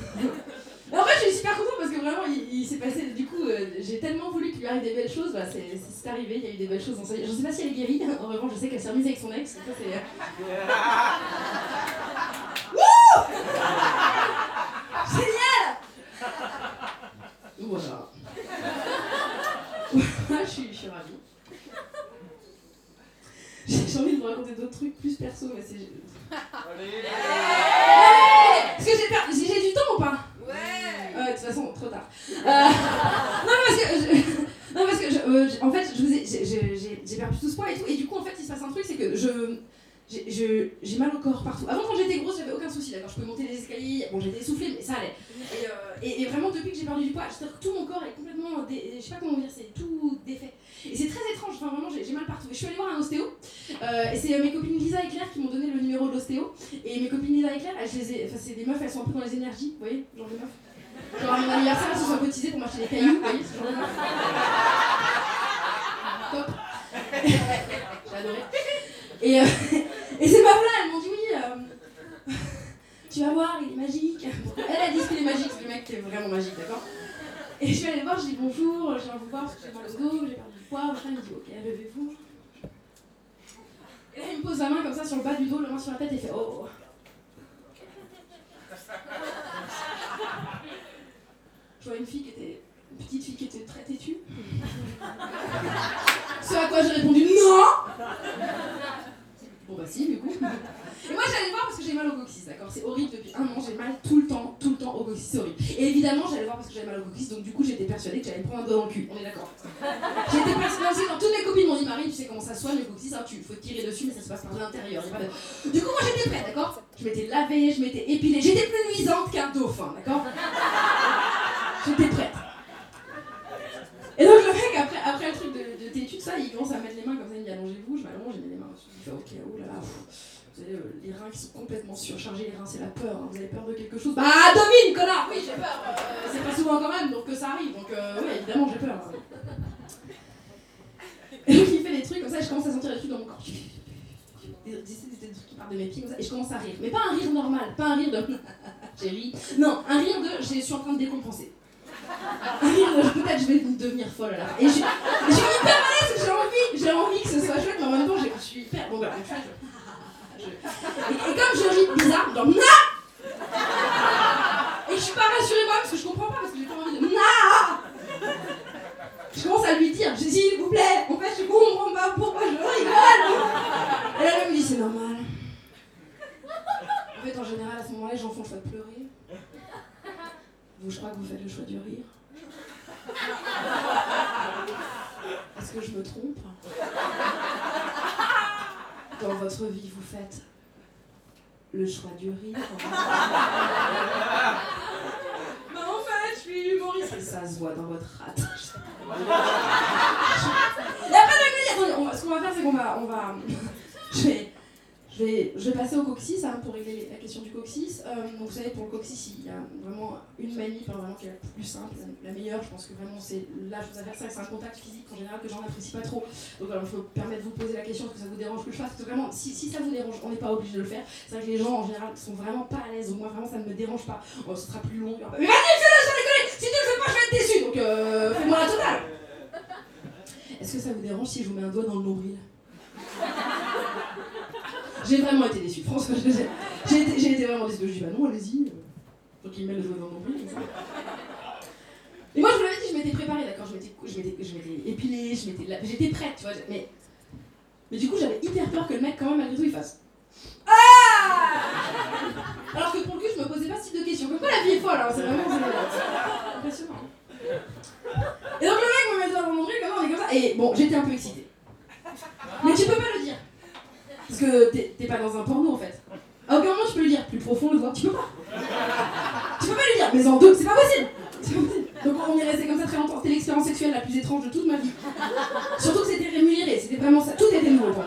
En 0.93 1.03
fait, 1.03 1.13
je 1.15 1.25
suis 1.29 1.37
super 1.37 1.57
contente 1.57 1.73
parce 1.79 1.89
que 1.91 1.99
vraiment, 1.99 2.25
il, 2.27 2.53
il 2.61 2.65
s'est 2.65 2.77
passé. 2.77 3.07
Du 3.15 3.25
coup, 3.25 3.43
euh, 3.47 3.69
j'ai 3.79 3.99
tellement 3.99 4.29
voulu 4.31 4.51
qu'il 4.51 4.59
lui 4.61 4.67
arrive 4.67 4.83
des 4.83 4.93
belles 4.93 5.11
choses. 5.11 5.33
Bah, 5.33 5.41
c'est, 5.51 6.09
arrivé, 6.09 6.35
il 6.37 6.43
y 6.43 6.47
a 6.47 6.51
eu 6.51 6.57
des 6.57 6.67
belles 6.67 6.83
choses 6.83 6.97
dans 6.97 7.05
sa. 7.05 7.15
Je 7.15 7.25
sais 7.31 7.41
pas 7.43 7.51
si 7.51 7.61
elle 7.63 7.69
est 7.69 7.71
guérie. 7.71 8.01
En 8.21 8.27
revanche, 8.27 8.51
je 8.53 8.59
sais 8.59 8.69
qu'elle 8.69 8.79
s'est 8.81 8.91
remise 8.91 9.07
avec 9.07 9.17
son 9.19 9.31
ex. 9.31 9.51
Ça, 9.51 9.59
c'est. 9.65 9.85
euh, 9.85 9.99
Wouh 12.75 13.21
Génial 15.15 15.77
Voilà. 17.59 18.11
je, 20.45 20.49
suis, 20.49 20.67
je 20.71 20.77
suis 20.77 20.89
ravie. 20.89 21.19
J'ai 23.67 23.99
envie 23.99 24.17
de 24.17 24.21
vous 24.21 24.27
raconter 24.27 24.51
d'autres 24.51 24.77
trucs 24.77 24.99
plus 24.99 25.15
perso, 25.15 25.47
mais 25.55 25.63
c'est. 25.67 25.89
Est-ce 28.77 28.85
que 28.85 28.91
j'ai 29.45 29.67
du 29.67 29.73
temps 29.73 29.95
ou 29.97 29.99
pas? 29.99 30.17
De 31.31 31.37
toute 31.37 31.45
façon, 31.47 31.71
trop 31.73 31.87
tard. 31.87 32.09
Euh, 32.29 32.33
non, 33.45 33.53
parce 33.67 33.79
que. 33.79 34.15
Non, 34.75 34.85
parce 34.85 34.99
que. 34.99 35.09
je- 35.09 35.19
euh, 35.29 35.47
en 35.61 35.71
fait, 35.71 35.87
j'ai- 35.95 37.15
perdu 37.17 37.37
tout 37.39 37.49
ce 37.49 37.55
poids 37.55 37.71
et 37.71 37.75
tout. 37.75 37.85
Et 37.87 37.95
du 37.95 38.05
coup, 38.07 38.15
en 38.15 38.23
fait, 38.23 38.33
il 38.37 38.43
se 38.43 38.49
passe 38.51 38.61
un 38.61 38.69
truc, 38.71 38.83
c'est 38.85 38.95
que 38.95 39.15
je. 39.15 39.57
J'ai 40.07 40.97
mal 40.99 41.09
au 41.15 41.19
corps 41.19 41.43
partout. 41.43 41.65
Avant, 41.67 41.81
quand 41.81 41.95
j'étais 41.97 42.19
grosse, 42.19 42.37
j'avais 42.37 42.51
aucun 42.51 42.69
souci, 42.69 42.91
d'accord 42.91 43.09
Je 43.09 43.15
pouvais 43.15 43.25
monter 43.25 43.47
les 43.49 43.55
escaliers. 43.57 44.05
Bon, 44.11 44.19
j'étais 44.19 44.39
essoufflée, 44.39 44.73
mais 44.75 44.81
ça 44.83 44.93
allait. 44.99 45.15
Et, 46.03 46.25
euh, 46.27 46.29
vraiment, 46.29 46.51
depuis 46.51 46.69
que 46.69 46.77
j'ai 46.77 46.85
perdu 46.85 47.05
du 47.05 47.09
poids, 47.11 47.23
que 47.39 47.45
tout 47.59 47.73
mon 47.73 47.87
corps 47.87 48.03
est 48.03 48.15
complètement. 48.15 48.61
dé- 48.69 48.93
Je 48.97 49.01
sais 49.01 49.09
pas 49.09 49.15
comment 49.21 49.39
dire, 49.39 49.49
c'est 49.49 49.73
tout 49.73 50.19
défait. 50.23 50.53
Et 50.87 50.95
c'est 50.95 51.07
très 51.07 51.21
étrange, 51.33 51.55
enfin, 51.55 51.69
vraiment, 51.73 51.89
j'ai 51.89 52.13
mal 52.13 52.25
partout. 52.27 52.45
Et 52.51 52.53
je 52.53 52.57
suis 52.57 52.67
allée 52.67 52.75
voir 52.75 52.93
un 52.95 52.99
ostéo. 52.99 53.23
euh, 53.81 54.11
et 54.13 54.15
c'est 54.15 54.37
mes 54.37 54.51
copines 54.53 54.77
Lisa 54.77 55.03
et 55.03 55.07
Claire 55.07 55.31
qui 55.33 55.39
m'ont 55.39 55.49
donné 55.49 55.67
le 55.73 55.81
numéro 55.81 56.07
de 56.07 56.13
l'ostéo. 56.13 56.53
Et 56.85 56.99
mes 56.99 57.09
copines 57.09 57.33
Lisa 57.33 57.55
et 57.55 57.59
Claire, 57.59 57.73
c'est 57.87 58.53
des 58.55 58.65
meufs, 58.65 58.77
elles 58.79 58.89
sont 58.91 59.01
un 59.01 59.05
peu 59.05 59.13
dans 59.17 59.25
les 59.25 59.33
énergies, 59.33 59.71
vous 59.79 59.79
voyez 59.87 60.03
Genre 60.15 60.27
des 60.27 60.35
meufs. 60.35 60.49
Genre 61.21 61.37
mon 61.37 61.49
anniversaire, 61.49 61.87
elles 61.91 61.99
se 61.99 62.05
sont 62.05 62.17
cotisées 62.17 62.51
pour 62.51 62.59
m'acheter 62.59 62.81
des 62.81 62.87
cailloux, 62.87 63.15
vous 63.15 63.21
voyez 63.21 63.43
ce 63.43 63.57
genre 63.57 63.67
de. 63.67 63.75
Top. 66.31 66.47
J'ai 68.09 68.17
adoré. 68.17 68.43
Et, 69.21 69.39
euh, 69.39 69.43
et 70.19 70.27
ces 70.27 70.41
meufs-là, 70.43 70.71
elles 70.83 70.91
m'ont 70.91 70.99
dit 70.99 71.09
oui, 71.09 71.35
euh, 71.35 72.33
tu 73.09 73.19
vas 73.21 73.33
voir, 73.33 73.59
il 73.61 73.73
est 73.73 73.81
magique. 73.81 74.27
Elle 74.57 74.89
a 74.89 74.91
dit 74.91 75.07
qu'il 75.07 75.17
est 75.17 75.21
magique, 75.21 75.51
c'est 75.55 75.63
le 75.63 75.69
mec 75.69 75.83
qui 75.85 75.95
est 75.95 76.01
vraiment 76.01 76.27
magique, 76.27 76.57
d'accord? 76.57 76.83
Et 77.61 77.67
je 77.67 77.73
suis 77.73 77.87
allée 77.87 78.01
voir, 78.01 78.19
je 78.19 78.25
dis 78.25 78.37
bonjour, 78.39 78.97
je 78.97 79.03
viens 79.05 79.15
vous 79.17 79.29
voir 79.29 79.43
parce 79.45 79.55
que 79.55 79.61
j'ai 79.65 79.71
mal 79.71 79.85
au 79.89 79.93
dos, 79.93 80.27
j'ai 80.27 80.35
perdu 80.35 80.51
du 80.51 80.65
poids. 80.69 80.87
Machin, 80.87 81.09
il 81.09 81.11
me 81.11 81.21
dit 81.21 81.31
ok, 81.33 81.47
levez-vous. 81.65 82.13
Et 84.15 84.19
là, 84.19 84.25
il 84.33 84.37
me 84.39 84.43
pose 84.43 84.59
la 84.59 84.69
main 84.69 84.83
comme 84.83 84.93
ça 84.93 85.05
sur 85.05 85.17
le 85.17 85.23
bas 85.23 85.33
du 85.33 85.45
dos, 85.45 85.61
la 85.61 85.69
main 85.69 85.79
sur 85.79 85.91
la 85.91 85.97
tête, 85.97 86.11
et 86.11 86.15
il 86.15 86.21
fait 86.21 86.31
oh. 86.35 86.67
Je 91.85 91.89
vois 91.91 91.99
une 91.99 92.05
fille 92.07 92.23
qui 92.23 92.29
était. 92.29 92.59
Une 92.99 93.05
petite 93.05 93.23
fille 93.25 93.35
qui 93.35 93.45
était 93.45 93.65
très 93.65 93.81
têtue. 93.81 94.17
Ce 96.41 96.55
à 96.55 96.65
quoi 96.67 96.81
j'ai 96.81 96.89
répondu 97.01 97.25
non 97.25 97.63
Bon 99.67 99.75
bah 99.75 99.83
si 99.87 100.07
du 100.07 100.17
coup. 100.19 100.29
Et 100.31 101.13
moi 101.13 101.23
j'allais 101.27 101.49
voir 101.51 101.65
parce 101.67 101.77
que 101.77 101.83
j'ai 101.83 101.93
mal 101.93 102.07
au 102.07 102.11
coccyx, 102.13 102.45
d'accord 102.45 102.69
C'est 102.71 102.83
horrible 102.83 103.11
depuis 103.11 103.33
un 103.35 103.43
an, 103.43 103.61
j'ai 103.67 103.73
mal 103.75 103.93
tout 104.07 104.21
le 104.21 104.27
temps, 104.27 104.55
tout 104.59 104.69
le 104.71 104.75
temps 104.77 104.93
au 104.95 105.03
coccyx, 105.03 105.27
c'est 105.31 105.37
horrible. 105.39 105.55
Et 105.77 105.87
évidemment 105.89 106.25
j'allais 106.29 106.45
voir 106.45 106.55
parce 106.57 106.67
que 106.67 106.73
j'avais 106.75 106.85
mal 106.87 107.01
au 107.01 107.03
coccyx, 107.05 107.29
donc 107.29 107.41
du 107.43 107.51
coup 107.51 107.63
j'étais 107.63 107.85
persuadée 107.85 108.21
que 108.21 108.27
j'allais 108.27 108.43
prendre 108.43 108.63
un 108.63 108.67
doigt 108.67 108.77
dans 108.77 108.85
le 108.85 108.91
cul, 108.91 109.09
on 109.11 109.17
est 109.19 109.23
d'accord 109.23 109.51
J'étais 110.31 110.53
persuadée, 110.59 111.07
dans 111.09 111.17
toutes 111.19 111.35
mes 111.37 111.43
copines 111.43 111.67
m'ont 111.67 111.77
dit 111.79 111.85
Marie, 111.85 112.05
tu 112.05 112.11
sais 112.11 112.25
comment 112.27 112.41
ça 112.41 112.53
soigne 112.55 112.77
le 112.77 112.83
coccyx, 112.85 113.13
hein, 113.13 113.23
tu 113.27 113.41
faut 113.41 113.55
tirer 113.55 113.85
dessus 113.87 114.05
mais 114.07 114.13
ça 114.13 114.21
se 114.21 114.29
passe 114.29 114.43
par 114.43 114.53
l'intérieur. 114.57 115.03
de- 115.03 115.69
Du 115.71 115.81
coup 115.81 115.89
moi 115.91 115.99
j'étais 116.15 116.29
prête, 116.29 116.45
d'accord 116.47 116.81
Je 116.99 117.03
m'étais 117.03 117.27
lavée, 117.27 117.71
je 117.73 117.81
m'étais 117.81 118.05
épilée, 118.11 118.41
j'étais 118.41 118.67
plus 118.67 118.95
luisante 118.97 119.31
qu'un 119.31 119.49
dauphin, 119.51 119.93
d'accord 119.95 120.23
J'étais 121.85 122.09
prête. 122.09 122.31
Et 124.17 124.25
donc 124.25 124.35
le 124.47 124.53
mec, 124.53 124.75
après, 124.77 124.97
après 125.05 125.31
le 125.31 125.35
truc 125.37 125.53
de, 125.53 125.59
de 126.15 126.21
ça, 126.21 126.37
il 126.39 126.51
commence 126.51 126.71
à 126.71 126.77
mettre 126.79 126.95
les 126.95 127.03
mains 127.05 127.17
comme 127.17 127.27
ça, 127.27 127.35
il 127.35 127.41
me 127.41 127.45
dit 127.45 127.51
allongez-vous, 127.51 127.97
je 127.97 128.03
m'allonge, 128.03 128.33
j'ai 128.35 128.41
mis 128.41 128.49
les 128.51 128.55
mains 128.55 128.71
dessus, 128.73 128.87
il 128.97 129.03
fait 129.03 129.11
ok, 129.11 129.43
oh 129.45 129.57
là 129.59 129.65
là, 129.67 129.73
vous 130.55 130.61
avez 130.63 130.71
euh, 130.73 130.99
les 131.03 131.11
reins 131.11 131.29
qui 131.29 131.37
sont 131.37 131.49
complètement 131.51 131.95
surchargés, 131.95 132.45
les 132.49 132.57
reins 132.57 132.65
c'est 132.65 132.79
la 132.79 132.87
peur, 132.87 133.17
hein, 133.17 133.27
vous 133.29 133.35
avez 133.37 133.47
peur 133.47 133.65
de 133.65 133.73
quelque 133.73 133.99
chose 133.99 134.15
Bah 134.15 134.23
domine, 134.53 134.95
connard, 134.95 135.27
oui 135.29 135.41
j'ai 135.45 135.51
peur, 135.61 135.83
euh, 135.85 136.29
c'est 136.31 136.43
pas 136.43 136.55
souvent 136.55 136.79
quand 136.79 136.89
même, 136.89 137.11
donc 137.11 137.25
que 137.25 137.35
ça 137.35 137.49
arrive, 137.51 137.73
donc 137.73 137.91
euh, 137.91 138.21
oui 138.21 138.27
évidemment 138.37 138.69
j'ai 138.71 138.87
peur. 138.87 139.11
Et 141.47 141.57
donc 141.57 141.67
il 141.73 141.79
fait 141.81 141.97
des 141.97 142.01
trucs 142.03 142.21
comme 142.21 142.31
ça, 142.31 142.39
et 142.39 142.43
je 142.43 142.49
commence 142.49 142.67
à 142.67 142.71
sentir 142.71 142.91
des 142.93 142.97
trucs 142.97 143.11
dans 143.11 143.19
mon 143.19 143.25
corps. 143.25 143.43
Des- 144.65 144.71
des 144.71 145.27
trucs 145.33 145.45
qui 145.47 145.55
partent 145.55 145.71
de 145.73 145.77
mes 145.77 145.87
pieds 145.87 146.01
comme 146.03 146.11
ça, 146.11 146.17
et 146.19 146.23
je 146.23 146.29
commence 146.29 146.51
à 146.53 146.57
rire. 146.57 146.75
Mais 146.81 146.89
pas 146.89 147.01
un 147.11 147.17
rire 147.17 147.31
normal, 147.33 147.75
pas 147.75 147.87
un 147.87 147.95
rire 147.97 148.11
de 148.11 148.33
j'ai 149.01 149.09
ri. 149.09 149.35
Non, 149.59 149.83
un 149.89 149.99
rire 149.99 150.21
de 150.21 150.41
je 150.41 150.59
suis 150.61 150.73
en 150.73 150.79
train 150.79 150.93
de 150.93 150.99
décompenser. 150.99 151.51
De 152.61 153.09
peut-être 153.21 153.39
je 153.41 153.45
vais 153.47 153.59
devenir 153.59 154.07
folle 154.15 154.35
fin. 154.35 154.55
Et 154.59 154.67
je, 154.67 154.73
je 154.73 155.33
suis 155.35 155.45
hyper 155.61 155.81
j'ai 156.17 156.31
envie, 156.31 156.67
j'ai 156.83 156.91
envie 156.91 157.21
que 157.21 157.29
ce 157.29 157.39
soit 157.45 157.55
chouette, 157.55 157.75
mais 157.79 157.85
en 157.85 157.89
même 157.91 158.07
temps 158.07 158.15
je 158.17 158.41
suis 158.41 158.61
hyper. 158.61 158.89
Bon, 158.89 158.99
bah, 158.99 159.09
tu 159.17 159.29
vois, 159.29 159.37
je- 160.37 160.43
je- 160.45 160.49
Et, 161.13 161.35
comme 161.35 161.53
je 161.55 161.67
ris 161.69 161.87
bizarre, 161.97 162.33
genre 162.35 162.45
NA 162.47 162.53
Et 164.91 164.95
je 164.95 165.01
suis 165.01 165.13
pas 165.13 165.21
rassurée 165.21 165.65
moi 165.65 165.75
parce 165.81 165.91
que 165.91 165.97
je 165.97 166.03
comprends 166.05 166.27
pas, 166.27 166.39
parce 166.41 166.51
que 166.51 166.57
j'ai 166.59 166.65
pas 166.65 166.73
envie 166.75 166.99
de 166.99 167.05
NA 167.05 167.81
Je 169.35 169.43
commence 169.43 169.65
à 169.65 169.73
lui 169.73 169.91
dire, 169.91 170.11
je 170.15 170.23
dis 170.23 170.31
s'il 170.31 170.59
vous 170.61 170.69
plaît, 170.69 171.05
en 171.09 171.17
fait 171.17 171.33
je 171.39 171.43
comprends 171.47 171.91
pas 171.93 172.11
pourquoi 172.15 172.41
je 172.43 172.47
rigole 172.49 172.85
Et 174.21 174.23
là 174.23 174.31
elle 174.45 174.51
me 174.51 174.55
dit 174.55 174.61
c'est 174.63 174.77
normal. 174.77 175.17
En 176.47 177.25
fait 177.25 177.39
en 177.39 177.43
général 177.43 177.77
à 177.79 177.83
ce 177.85 177.91
moment-là 177.93 178.13
les 178.13 178.19
gens 178.19 178.29
font 178.29 178.43
le 178.43 178.55
de 178.57 178.69
pleurer. 178.69 179.07
Vous 180.81 180.91
je 180.91 180.97
crois 180.97 181.09
que 181.09 181.15
vous 181.17 181.25
faites 181.25 181.43
le 181.43 181.49
choix 181.49 181.63
du 181.65 181.77
rire. 181.79 182.05
Est-ce 185.59 185.71
que 185.73 185.81
je 185.81 185.91
me 185.91 186.03
trompe 186.03 186.37
Dans 189.21 189.33
votre 189.35 189.65
vie 189.67 189.91
vous 189.95 190.01
faites 190.01 190.41
le 191.73 191.85
choix 191.87 192.11
du 192.19 192.29
rire. 192.29 192.57
Mais 195.73 195.79
en 195.79 195.99
fait, 196.03 196.35
je 196.35 196.39
suis 196.39 196.69
humoriste. 196.75 197.13
Et 197.17 197.21
ça 197.21 197.45
se 197.47 197.59
voit 197.59 197.73
dans 197.73 197.83
votre 197.83 198.05
rate. 198.19 198.39
Il 201.07 201.11
y 201.11 201.15
a 201.15 201.21
pas 201.21 201.27
de 201.27 201.45
Attendez, 201.73 201.93
on 201.97 202.05
va- 202.05 202.15
ce 202.17 202.23
qu'on 202.23 202.29
va 202.35 202.39
faire, 202.41 202.53
c'est 202.55 202.63
qu'on 202.63 202.71
va, 202.73 202.97
on 202.99 203.05
va, 203.05 203.35
je 204.13 204.21
vais, 204.21 204.53
je 205.17 205.23
vais, 205.23 205.53
je 205.55 205.69
vais 205.69 205.77
passer 205.77 205.95
au 205.95 206.03
coccyx 206.03 206.43
hein, 206.43 206.59
pour 206.61 206.73
régler 206.73 207.07
la 207.09 207.17
question 207.17 207.41
du 207.41 207.49
coccyx. 207.49 208.03
Euh, 208.05 208.23
donc 208.37 208.49
vous 208.49 208.51
savez, 208.51 208.69
pour 208.69 208.85
le 208.85 208.91
coccyx, 208.91 209.31
il 209.39 209.45
y 209.45 209.49
a 209.49 209.63
vraiment 209.81 210.17
une 210.37 210.53
manip, 210.55 210.89
hein, 210.89 210.93
vraiment 210.97 211.13
qui 211.13 211.27
est 211.27 211.29
la 211.29 211.49
plus 211.53 211.63
simple, 211.63 211.95
la, 212.23 212.31
meilleure. 212.31 212.61
Je 212.61 212.69
pense 212.69 212.87
que 212.87 212.93
vraiment 212.93 213.19
c'est 213.19 213.45
la 213.69 213.81
chose 213.81 213.97
à 213.99 214.03
faire, 214.03 214.15
ça, 214.15 214.25
c'est 214.29 214.39
un 214.39 214.45
contact 214.45 214.77
physique 214.77 215.05
en 215.13 215.15
général 215.15 215.39
que 215.41 215.47
j'en 215.47 215.61
apprécie 215.61 215.93
pas 215.93 216.01
trop. 216.01 216.23
Donc 216.59 216.67
voilà, 216.67 216.83
je 216.83 216.97
me 216.97 217.03
permettre 217.03 217.43
de 217.43 217.45
vous 217.45 217.55
poser 217.55 217.73
la 217.73 217.81
question, 217.81 218.05
est-ce 218.05 218.13
que 218.13 218.19
ça 218.19 218.25
vous 218.25 218.35
dérange 218.35 218.65
que 218.65 218.71
je 218.71 218.77
fasse 218.77 218.89
Parce 218.89 219.03
que 219.03 219.05
vraiment, 219.05 219.31
si, 219.31 219.51
si 219.51 219.69
ça 219.69 219.79
vous 219.79 219.91
dérange, 219.91 220.15
on 220.23 220.29
n'est 220.29 220.35
pas 220.35 220.51
obligé 220.51 220.73
de 220.73 220.79
le 220.79 220.85
faire. 220.85 221.03
C'est 221.27 221.35
vrai 221.35 221.45
que 221.45 221.51
les 221.51 221.57
gens 221.57 221.79
en 221.79 221.87
général 221.87 222.09
sont 222.17 222.33
vraiment 222.33 222.63
pas 222.63 222.83
à 222.89 222.91
l'aise. 222.91 223.09
Donc 223.09 223.19
moi, 223.19 223.29
vraiment, 223.29 223.47
ça 223.47 223.57
ne 223.57 223.63
me 223.63 223.73
dérange 223.73 224.05
pas. 224.05 224.21
Bon, 224.45 224.55
ce 224.55 224.67
sera 224.67 224.79
plus 224.79 224.97
long. 224.97 225.17
Mais 225.39 225.45
vas-y, 225.45 225.77
fais-le, 225.79 226.01
sans 226.03 226.15
déconner 226.19 226.49
Si 226.51 226.59
tu 226.59 226.65
le 226.65 226.91
fais 226.91 226.99
pas, 226.99 227.07
je 227.07 227.13
vais 227.13 227.37
être 227.37 227.47
déçu. 227.47 227.63
Donc 227.63 227.77
euh, 227.77 228.33
fais-moi 228.33 228.59
la 228.59 228.67
totale. 228.67 228.99
Est-ce 230.59 230.73
que 230.73 230.79
ça 230.79 230.89
vous 230.91 231.01
dérange 231.01 231.27
si 231.27 231.43
je 231.43 231.49
vous 231.49 231.55
mets 231.55 231.63
un 231.63 231.69
doigt 231.69 231.85
dans 231.85 231.95
le 231.95 232.03
nombril? 232.03 232.37
J'ai 235.07 235.17
vraiment 235.17 235.45
été 235.45 235.59
déçue, 235.59 235.81
François. 235.83 236.15
J'ai 236.85 237.31
été, 237.31 237.45
vraiment 237.45 237.67
déçue. 237.67 237.87
Je 237.87 237.93
dis 237.93 237.99
bah 238.01 238.07
non, 238.17 238.25
allez-y. 238.29 238.71
Donc 239.43 239.53
il 239.57 239.63
me 239.67 239.73
met 239.73 239.77
le 239.79 239.81
doigt 239.83 239.97
dans 239.99 240.13
nombril. 240.13 240.35
comme 240.37 240.49
ça. 240.49 240.59
genre, 243.57 243.67
je 243.67 243.73
m'étais, 243.75 243.91
je 244.03 244.17
m'étais, 244.17 244.43
je 244.43 244.55
m'étais 244.55 244.89
épilée, 244.89 245.35
je 245.35 245.49
m'étais, 245.51 245.65
la- 245.71 245.83
j'étais 245.83 246.09
prête, 246.09 246.33
tu 246.37 246.43
vois. 246.43 246.53
Mais, 246.69 246.89
mais 247.91 247.97
du 247.97 248.09
coup, 248.09 248.15
j'avais 248.19 248.39
hyper 248.41 248.69
peur 248.71 248.87
que 248.87 248.93
le 248.93 249.01
mec, 249.01 249.15
quand 249.17 249.29
même, 249.29 249.37
malgré 249.37 249.55
tout, 249.55 249.63
il 249.63 249.71
fasse. 249.71 250.01
Ah 250.67 251.61
Alors 252.75 252.91
que 252.91 252.97
pour 252.99 253.15
le 253.15 253.21
coup, 253.21 253.27
je 253.35 253.41
me 253.41 253.47
posais 253.47 253.69
pas 253.69 253.79
ce 253.81 253.91
type 253.91 253.99
de 254.01 254.05
questions. 254.05 254.27
Comme 254.27 254.39
quoi, 254.39 254.49
la 254.51 254.63
vie 254.63 254.71
est 254.71 254.79
folle, 254.79 254.97
hein, 254.99 255.09
c'est 255.15 255.21
vraiment 255.21 255.43
impressionnant. 256.57 256.93
Et 258.61 258.65
donc, 258.65 258.77
le 258.81 258.87
mec 258.91 259.05
me 259.13 259.27
met 259.27 259.33
dans 259.41 259.53
mon 259.53 259.63
truc, 259.63 259.75
comme 259.81 259.89
ça, 259.89 259.95
on 260.01 260.05
est 260.05 260.09
comme 260.09 260.27
ça. 260.27 260.33
Et 260.35 260.53
bon, 260.55 260.73
j'étais 260.75 260.95
un 260.95 261.01
peu 261.01 261.13
excitée. 261.13 261.47
Mais 262.63 262.73
tu 262.73 262.85
peux 262.85 262.95
pas 262.95 263.03
le 263.17 263.23
dire. 263.23 263.34
Parce 264.27 264.39
que 264.39 264.71
t'es, 264.71 265.07
pas 265.07 265.17
dans 265.17 265.37
un 265.37 265.43
porno, 265.43 265.73
en 265.73 265.77
fait. 265.77 266.01
À 266.47 266.57
aucun 266.57 266.69
moment, 266.69 266.85
tu 266.87 266.93
peux 266.93 267.03
le 267.03 267.09
dire. 267.09 267.25
Plus 267.27 267.39
profond, 267.39 267.71
le 267.71 267.79
doigt, 267.79 267.91
tu 267.93 268.07
peux 268.07 268.13
pas. 268.13 268.29
Tu 269.61 269.67
peux 269.67 269.75
pas 269.75 269.81
le 269.93 269.97
dire, 269.97 270.09
mais 270.13 270.27
en 270.27 270.37
deux, 270.37 270.53
c'est 270.53 270.65
pas 270.65 270.75
possible. 270.75 271.07
Donc 272.05 272.15
on 272.27 272.37
est 272.37 272.43
resté 272.43 272.67
comme 272.67 272.79
ça 272.79 272.87
très 272.87 272.97
longtemps. 272.97 273.17
C'était 273.17 273.35
l'expérience 273.35 273.65
sexuelle 273.65 273.91
la 273.91 274.01
plus 274.01 274.17
étrange 274.17 274.45
de 274.45 274.49
toute 274.49 274.67
ma 274.67 274.77
vie. 274.77 274.91
Surtout 275.79 276.01
que 276.01 276.07
c'était 276.07 276.29
rémunéré, 276.29 276.79
c'était 276.79 276.97
vraiment 276.97 277.23
ça. 277.23 277.31
Tout 277.33 277.45
était 277.51 277.69
nouveau 277.69 277.91
pour. 277.91 278.03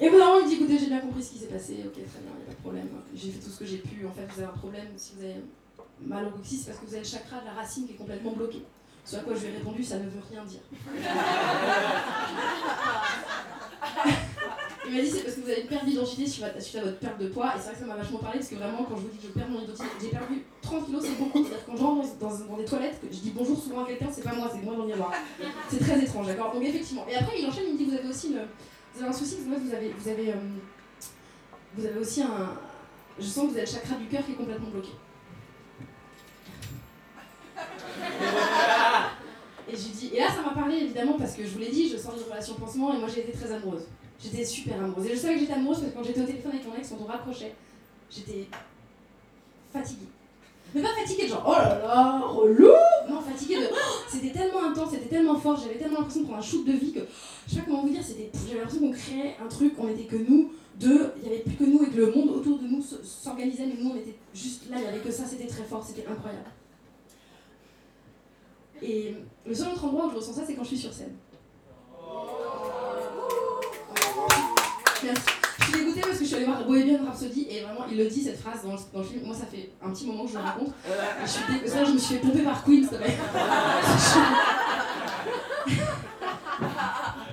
Et 0.00 0.08
au 0.08 0.12
bout 0.12 0.18
il 0.42 0.48
dit 0.48 0.54
écoutez, 0.54 0.78
j'ai 0.78 0.86
bien 0.86 1.00
compris 1.00 1.22
ce 1.22 1.32
qui 1.32 1.38
s'est 1.38 1.46
passé, 1.46 1.76
ok, 1.84 1.92
très 1.92 2.00
bien, 2.00 2.32
il 2.32 2.38
n'y 2.38 2.44
a 2.44 2.46
pas 2.46 2.52
de 2.52 2.62
problème. 2.62 2.88
J'ai 3.14 3.30
fait 3.30 3.38
tout 3.38 3.50
ce 3.50 3.58
que 3.58 3.66
j'ai 3.66 3.78
pu. 3.78 4.06
En 4.06 4.12
fait, 4.12 4.26
vous 4.34 4.40
avez 4.40 4.50
un 4.50 4.58
problème 4.58 4.86
si 4.96 5.12
vous 5.16 5.24
avez 5.24 5.36
mal 6.00 6.26
au 6.26 6.30
coccyx, 6.30 6.62
c'est 6.62 6.70
parce 6.70 6.78
que 6.80 6.86
vous 6.86 6.94
avez 6.94 7.02
le 7.02 7.08
chakra 7.08 7.40
de 7.40 7.46
la 7.46 7.52
racine 7.52 7.86
qui 7.86 7.92
est 7.92 7.96
complètement 7.96 8.32
bloqué. 8.32 8.62
Ce 9.04 9.16
à 9.16 9.20
quoi 9.20 9.34
je 9.34 9.40
lui 9.40 9.48
ai 9.48 9.56
répondu 9.58 9.82
ça 9.82 9.96
ne 9.98 10.04
veut 10.04 10.22
rien 10.30 10.44
dire. 10.44 10.60
Il 14.86 14.96
m'a 14.96 15.02
dit 15.02 15.10
c'est 15.10 15.22
parce 15.22 15.36
que 15.36 15.40
vous 15.42 15.48
avez 15.50 15.60
une 15.60 15.66
perte 15.68 15.84
d'identité 15.84 16.26
suite 16.26 16.42
à 16.44 16.48
votre 16.82 16.98
perte 16.98 17.18
de 17.18 17.28
poids 17.28 17.48
et 17.54 17.58
c'est 17.58 17.64
vrai 17.66 17.72
que 17.74 17.78
ça 17.80 17.86
m'a 17.86 17.96
vachement 17.96 18.18
parlé 18.18 18.38
parce 18.38 18.50
que 18.50 18.54
vraiment 18.56 18.82
quand 18.84 18.96
je 18.96 19.02
vous 19.02 19.08
dis 19.08 19.18
que 19.18 19.26
je 19.28 19.32
perds 19.32 19.48
mon 19.48 19.60
identité, 19.60 19.84
j'ai 20.00 20.08
perdu 20.08 20.42
30 20.62 20.86
kilos 20.86 21.04
c'est 21.04 21.18
beaucoup. 21.18 21.44
C'est-à-dire 21.44 21.64
quand 21.66 21.76
je 21.76 21.82
rentre 21.82 22.16
dans, 22.18 22.28
dans- 22.28 22.56
des 22.56 22.64
toilettes, 22.64 23.00
que 23.00 23.06
je 23.14 23.18
dis 23.20 23.30
bonjour 23.36 23.58
souvent 23.62 23.84
à 23.84 23.86
quelqu'un, 23.86 24.08
c'est 24.12 24.22
pas 24.24 24.34
moi, 24.34 24.50
c'est 24.52 24.62
moi 24.64 24.74
dans 24.74 24.82
le 24.82 24.88
miroir. 24.88 25.12
C'est 25.70 25.78
très 25.80 26.00
étrange, 26.02 26.26
d'accord? 26.26 26.52
Donc 26.54 26.62
effectivement. 26.64 27.06
Et 27.08 27.14
après 27.16 27.38
il 27.40 27.46
enchaîne, 27.46 27.64
il 27.68 27.72
me 27.74 27.78
dit 27.78 27.84
vous 27.84 27.94
avez 27.94 28.08
aussi 28.08 28.28
une, 28.28 28.40
vous 28.94 29.00
avez 29.02 29.10
un 29.10 29.12
souci, 29.12 29.34
parce 29.36 29.44
que 29.44 29.50
moi, 29.50 29.58
vous 29.62 29.74
avez, 29.74 29.94
vous 29.96 30.08
avez, 30.08 30.30
euh, 30.30 30.36
vous 31.76 31.86
avez 31.86 31.98
aussi 32.00 32.22
un, 32.22 32.56
je 33.18 33.24
sens 33.26 33.44
que 33.44 33.50
vous 33.50 33.56
avez 33.58 33.66
le 33.66 33.70
chakra 33.72 33.94
du 33.96 34.06
cœur 34.06 34.24
qui 34.24 34.32
est 34.32 34.36
complètement 34.36 34.70
bloqué. 34.70 34.90
Et 39.72 39.76
j'ai 39.76 39.90
dit, 39.90 40.10
et 40.14 40.18
là 40.20 40.28
ça 40.28 40.42
m'a 40.42 40.50
parlé 40.50 40.76
évidemment 40.78 41.16
parce 41.18 41.34
que 41.34 41.44
je 41.44 41.50
vous 41.50 41.58
l'ai 41.60 41.70
dit, 41.70 41.88
je 41.88 41.96
sors 41.96 42.14
d'une 42.14 42.24
relation 42.24 42.54
pansement 42.54 42.92
et 42.94 42.98
moi 42.98 43.08
j'ai 43.12 43.20
été 43.20 43.32
très 43.32 43.52
amoureuse. 43.52 43.84
J'étais 44.22 44.44
super 44.44 44.76
amoureuse. 44.82 45.06
Et 45.06 45.10
je 45.14 45.16
savais 45.16 45.34
que 45.34 45.40
j'étais 45.40 45.52
amoureuse 45.52 45.78
parce 45.80 45.92
que 45.92 45.96
quand 45.96 46.04
j'étais 46.04 46.20
au 46.20 46.26
téléphone 46.26 46.52
avec 46.52 46.66
mon 46.66 46.74
ex, 46.74 46.92
on 46.98 47.04
raccrochait, 47.04 47.54
j'étais 48.10 48.48
fatiguée. 49.72 50.08
Mais 50.74 50.82
pas 50.82 50.88
fatiguée 50.88 51.24
de 51.24 51.28
genre, 51.28 51.44
oh 51.46 51.52
là 51.52 51.78
là, 51.78 52.20
relou 52.28 52.68
Non, 53.08 53.20
fatiguée 53.20 53.56
de, 53.56 53.66
oh, 53.72 54.02
c'était 54.08 54.30
tellement 54.30 54.70
intense, 54.70 54.90
c'était 54.92 55.08
tellement 55.08 55.36
fort, 55.36 55.58
j'avais 55.60 55.78
tellement 55.78 55.98
l'impression 55.98 56.20
de 56.20 56.26
prendre 56.26 56.40
un 56.40 56.46
shoot 56.46 56.64
de 56.64 56.72
vie 56.72 56.92
que, 56.92 57.00
je 57.48 57.54
sais 57.54 57.60
pas 57.60 57.66
comment 57.66 57.82
vous 57.82 57.88
dire, 57.88 58.04
c'était, 58.04 58.30
j'avais 58.46 58.60
l'impression 58.60 58.80
qu'on 58.80 58.92
créait 58.92 59.36
un 59.44 59.48
truc, 59.48 59.74
on 59.78 59.88
était 59.88 60.04
que 60.04 60.16
nous, 60.16 60.52
deux, 60.78 61.12
il 61.16 61.24
y 61.24 61.32
avait 61.32 61.42
plus 61.42 61.56
que 61.56 61.64
nous 61.64 61.82
et 61.82 61.88
que 61.88 61.96
le 61.96 62.12
monde 62.12 62.30
autour 62.30 62.58
de 62.60 62.68
nous 62.68 62.82
s'organisait, 62.82 63.66
mais 63.66 63.82
nous 63.82 63.90
on 63.90 63.96
était 63.96 64.14
juste 64.32 64.70
là, 64.70 64.76
il 64.78 64.84
y 64.84 64.86
avait 64.86 65.00
que 65.00 65.10
ça, 65.10 65.24
c'était 65.24 65.48
très 65.48 65.64
fort, 65.64 65.84
c'était 65.84 66.06
incroyable. 66.06 66.50
Et 68.82 69.14
le 69.46 69.54
seul 69.54 69.68
autre 69.68 69.84
endroit 69.84 70.06
où 70.06 70.10
je 70.10 70.16
ressens 70.16 70.32
ça, 70.34 70.42
c'est 70.46 70.54
quand 70.54 70.62
je 70.62 70.68
suis 70.68 70.78
sur 70.78 70.92
scène. 70.92 71.14
Merci. 75.02 75.22
Je 75.58 75.64
suis 75.64 75.72
dégoûtée 75.84 76.00
parce 76.00 76.18
que 76.18 76.24
je 76.24 76.24
suis 76.24 76.36
allée 76.36 76.46
voir 76.46 76.64
Bohemian 76.64 77.04
Rhapsody 77.04 77.46
et 77.50 77.60
vraiment 77.60 77.86
il 77.90 77.96
le 77.96 78.06
dit 78.06 78.22
cette 78.22 78.40
phrase 78.40 78.62
dans 78.64 78.72
le, 78.72 79.04
film. 79.04 79.24
Moi 79.24 79.34
ça 79.34 79.46
fait 79.46 79.70
un 79.84 79.90
petit 79.90 80.06
moment 80.06 80.24
que 80.24 80.32
je 80.32 80.38
le 80.38 80.42
raconte. 80.42 80.68
Et 80.68 81.26
je 81.26 81.30
suis 81.30 81.42
ça, 81.68 81.84
je 81.84 81.92
me 81.92 81.98
suis 81.98 82.14
fait 82.14 82.20
pomper 82.20 82.42
par 82.42 82.64
Queen, 82.64 82.82
s'il 82.82 82.90
te 82.90 82.96
plaît. 82.96 83.16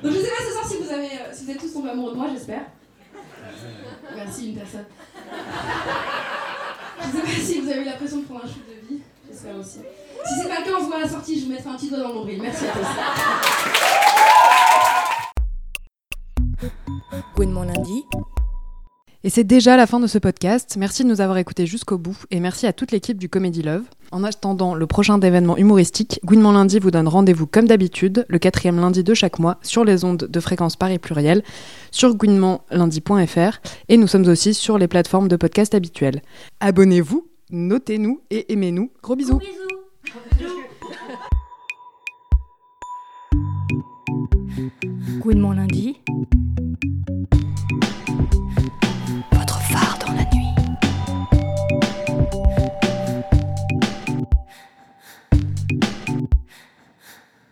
Donc 0.04 0.12
je 0.12 0.20
sais 0.20 0.30
pas 0.30 0.44
ce 0.46 0.52
soir 0.52 0.68
si 0.68 0.78
vous 0.78 0.92
avez, 0.92 1.08
euh, 1.08 1.34
si 1.34 1.46
vous 1.46 1.52
êtes 1.52 1.60
tous 1.60 1.74
tombés 1.74 1.90
amoureux 1.90 2.12
de 2.12 2.18
moi, 2.18 2.28
j'espère. 2.32 2.66
Merci 4.16 4.50
une 4.50 4.58
personne. 4.58 4.86
Je 7.00 7.06
sais 7.06 7.22
pas 7.22 7.28
si 7.28 7.60
vous 7.60 7.70
avez 7.70 7.82
eu 7.82 7.86
l'impression 7.86 8.18
de 8.20 8.26
prendre 8.26 8.46
un 8.46 8.48
shoot 8.48 8.64
de 8.68 8.88
vie, 8.88 9.02
j'espère 9.28 9.58
aussi. 9.58 9.80
Si 10.26 10.34
c'est 10.42 10.50
pas 10.50 10.60
le 10.60 10.66
cas, 10.66 10.72
on 10.78 10.82
se 10.82 10.88
voit 10.88 10.98
à 10.98 11.02
la 11.02 11.10
sortie, 11.10 11.40
je 11.40 11.46
vous 11.46 11.52
mettrai 11.52 11.70
un 11.70 11.76
petit 11.76 11.90
doigt 11.90 12.00
dans 12.00 12.10
le 12.10 12.14
nombril. 12.16 12.42
Merci 12.42 12.66
à 12.66 12.72
tous. 12.72 12.88
Gwen 17.36 17.52
mon 17.52 17.64
lundi. 17.64 18.04
Et 19.24 19.30
c'est 19.30 19.44
déjà 19.44 19.76
la 19.76 19.88
fin 19.88 20.00
de 20.00 20.08
ce 20.08 20.18
podcast. 20.18 20.76
Merci 20.80 21.04
de 21.04 21.10
nous 21.10 21.22
avoir 21.22 21.38
écoutés 21.38 21.66
jusqu'au 21.66 21.98
bout 21.98 22.18
et 22.32 22.40
merci 22.40 22.66
à 22.66 22.74
toute 22.74 22.92
l'équipe 22.92 23.18
du 23.18 23.30
Comedy 23.30 23.62
Love. 23.62 23.84
En 24.12 24.24
attendant 24.24 24.74
le 24.74 24.88
prochain 24.88 25.20
événement 25.20 25.58
humoristique, 25.58 26.20
Gouinement 26.24 26.54
Lundi 26.54 26.80
vous 26.80 26.92
donne 26.92 27.08
rendez-vous 27.08 27.46
comme 27.46 27.68
d'habitude 27.68 28.26
le 28.30 28.40
quatrième 28.40 28.80
lundi 28.80 29.04
de 29.04 29.14
chaque 29.14 29.40
mois 29.40 29.58
sur 29.64 29.84
les 29.84 30.06
ondes 30.06 30.28
de 30.30 30.40
fréquence 30.40 30.78
Paris 30.78 31.00
Pluriel, 31.00 31.44
sur 31.92 32.16
gouinementlundi.fr 32.16 33.60
et 33.90 33.98
nous 33.98 34.08
sommes 34.08 34.28
aussi 34.28 34.54
sur 34.54 34.78
les 34.78 34.88
plateformes 34.88 35.28
de 35.28 35.36
podcast 35.36 35.76
habituelles. 35.76 36.22
Abonnez-vous, 36.62 37.28
notez-nous 37.50 38.22
et 38.30 38.54
aimez-nous. 38.54 38.92
Gros 39.02 39.16
bisous. 39.16 39.40
Gouinement 45.20 45.54
lundi. 45.54 45.98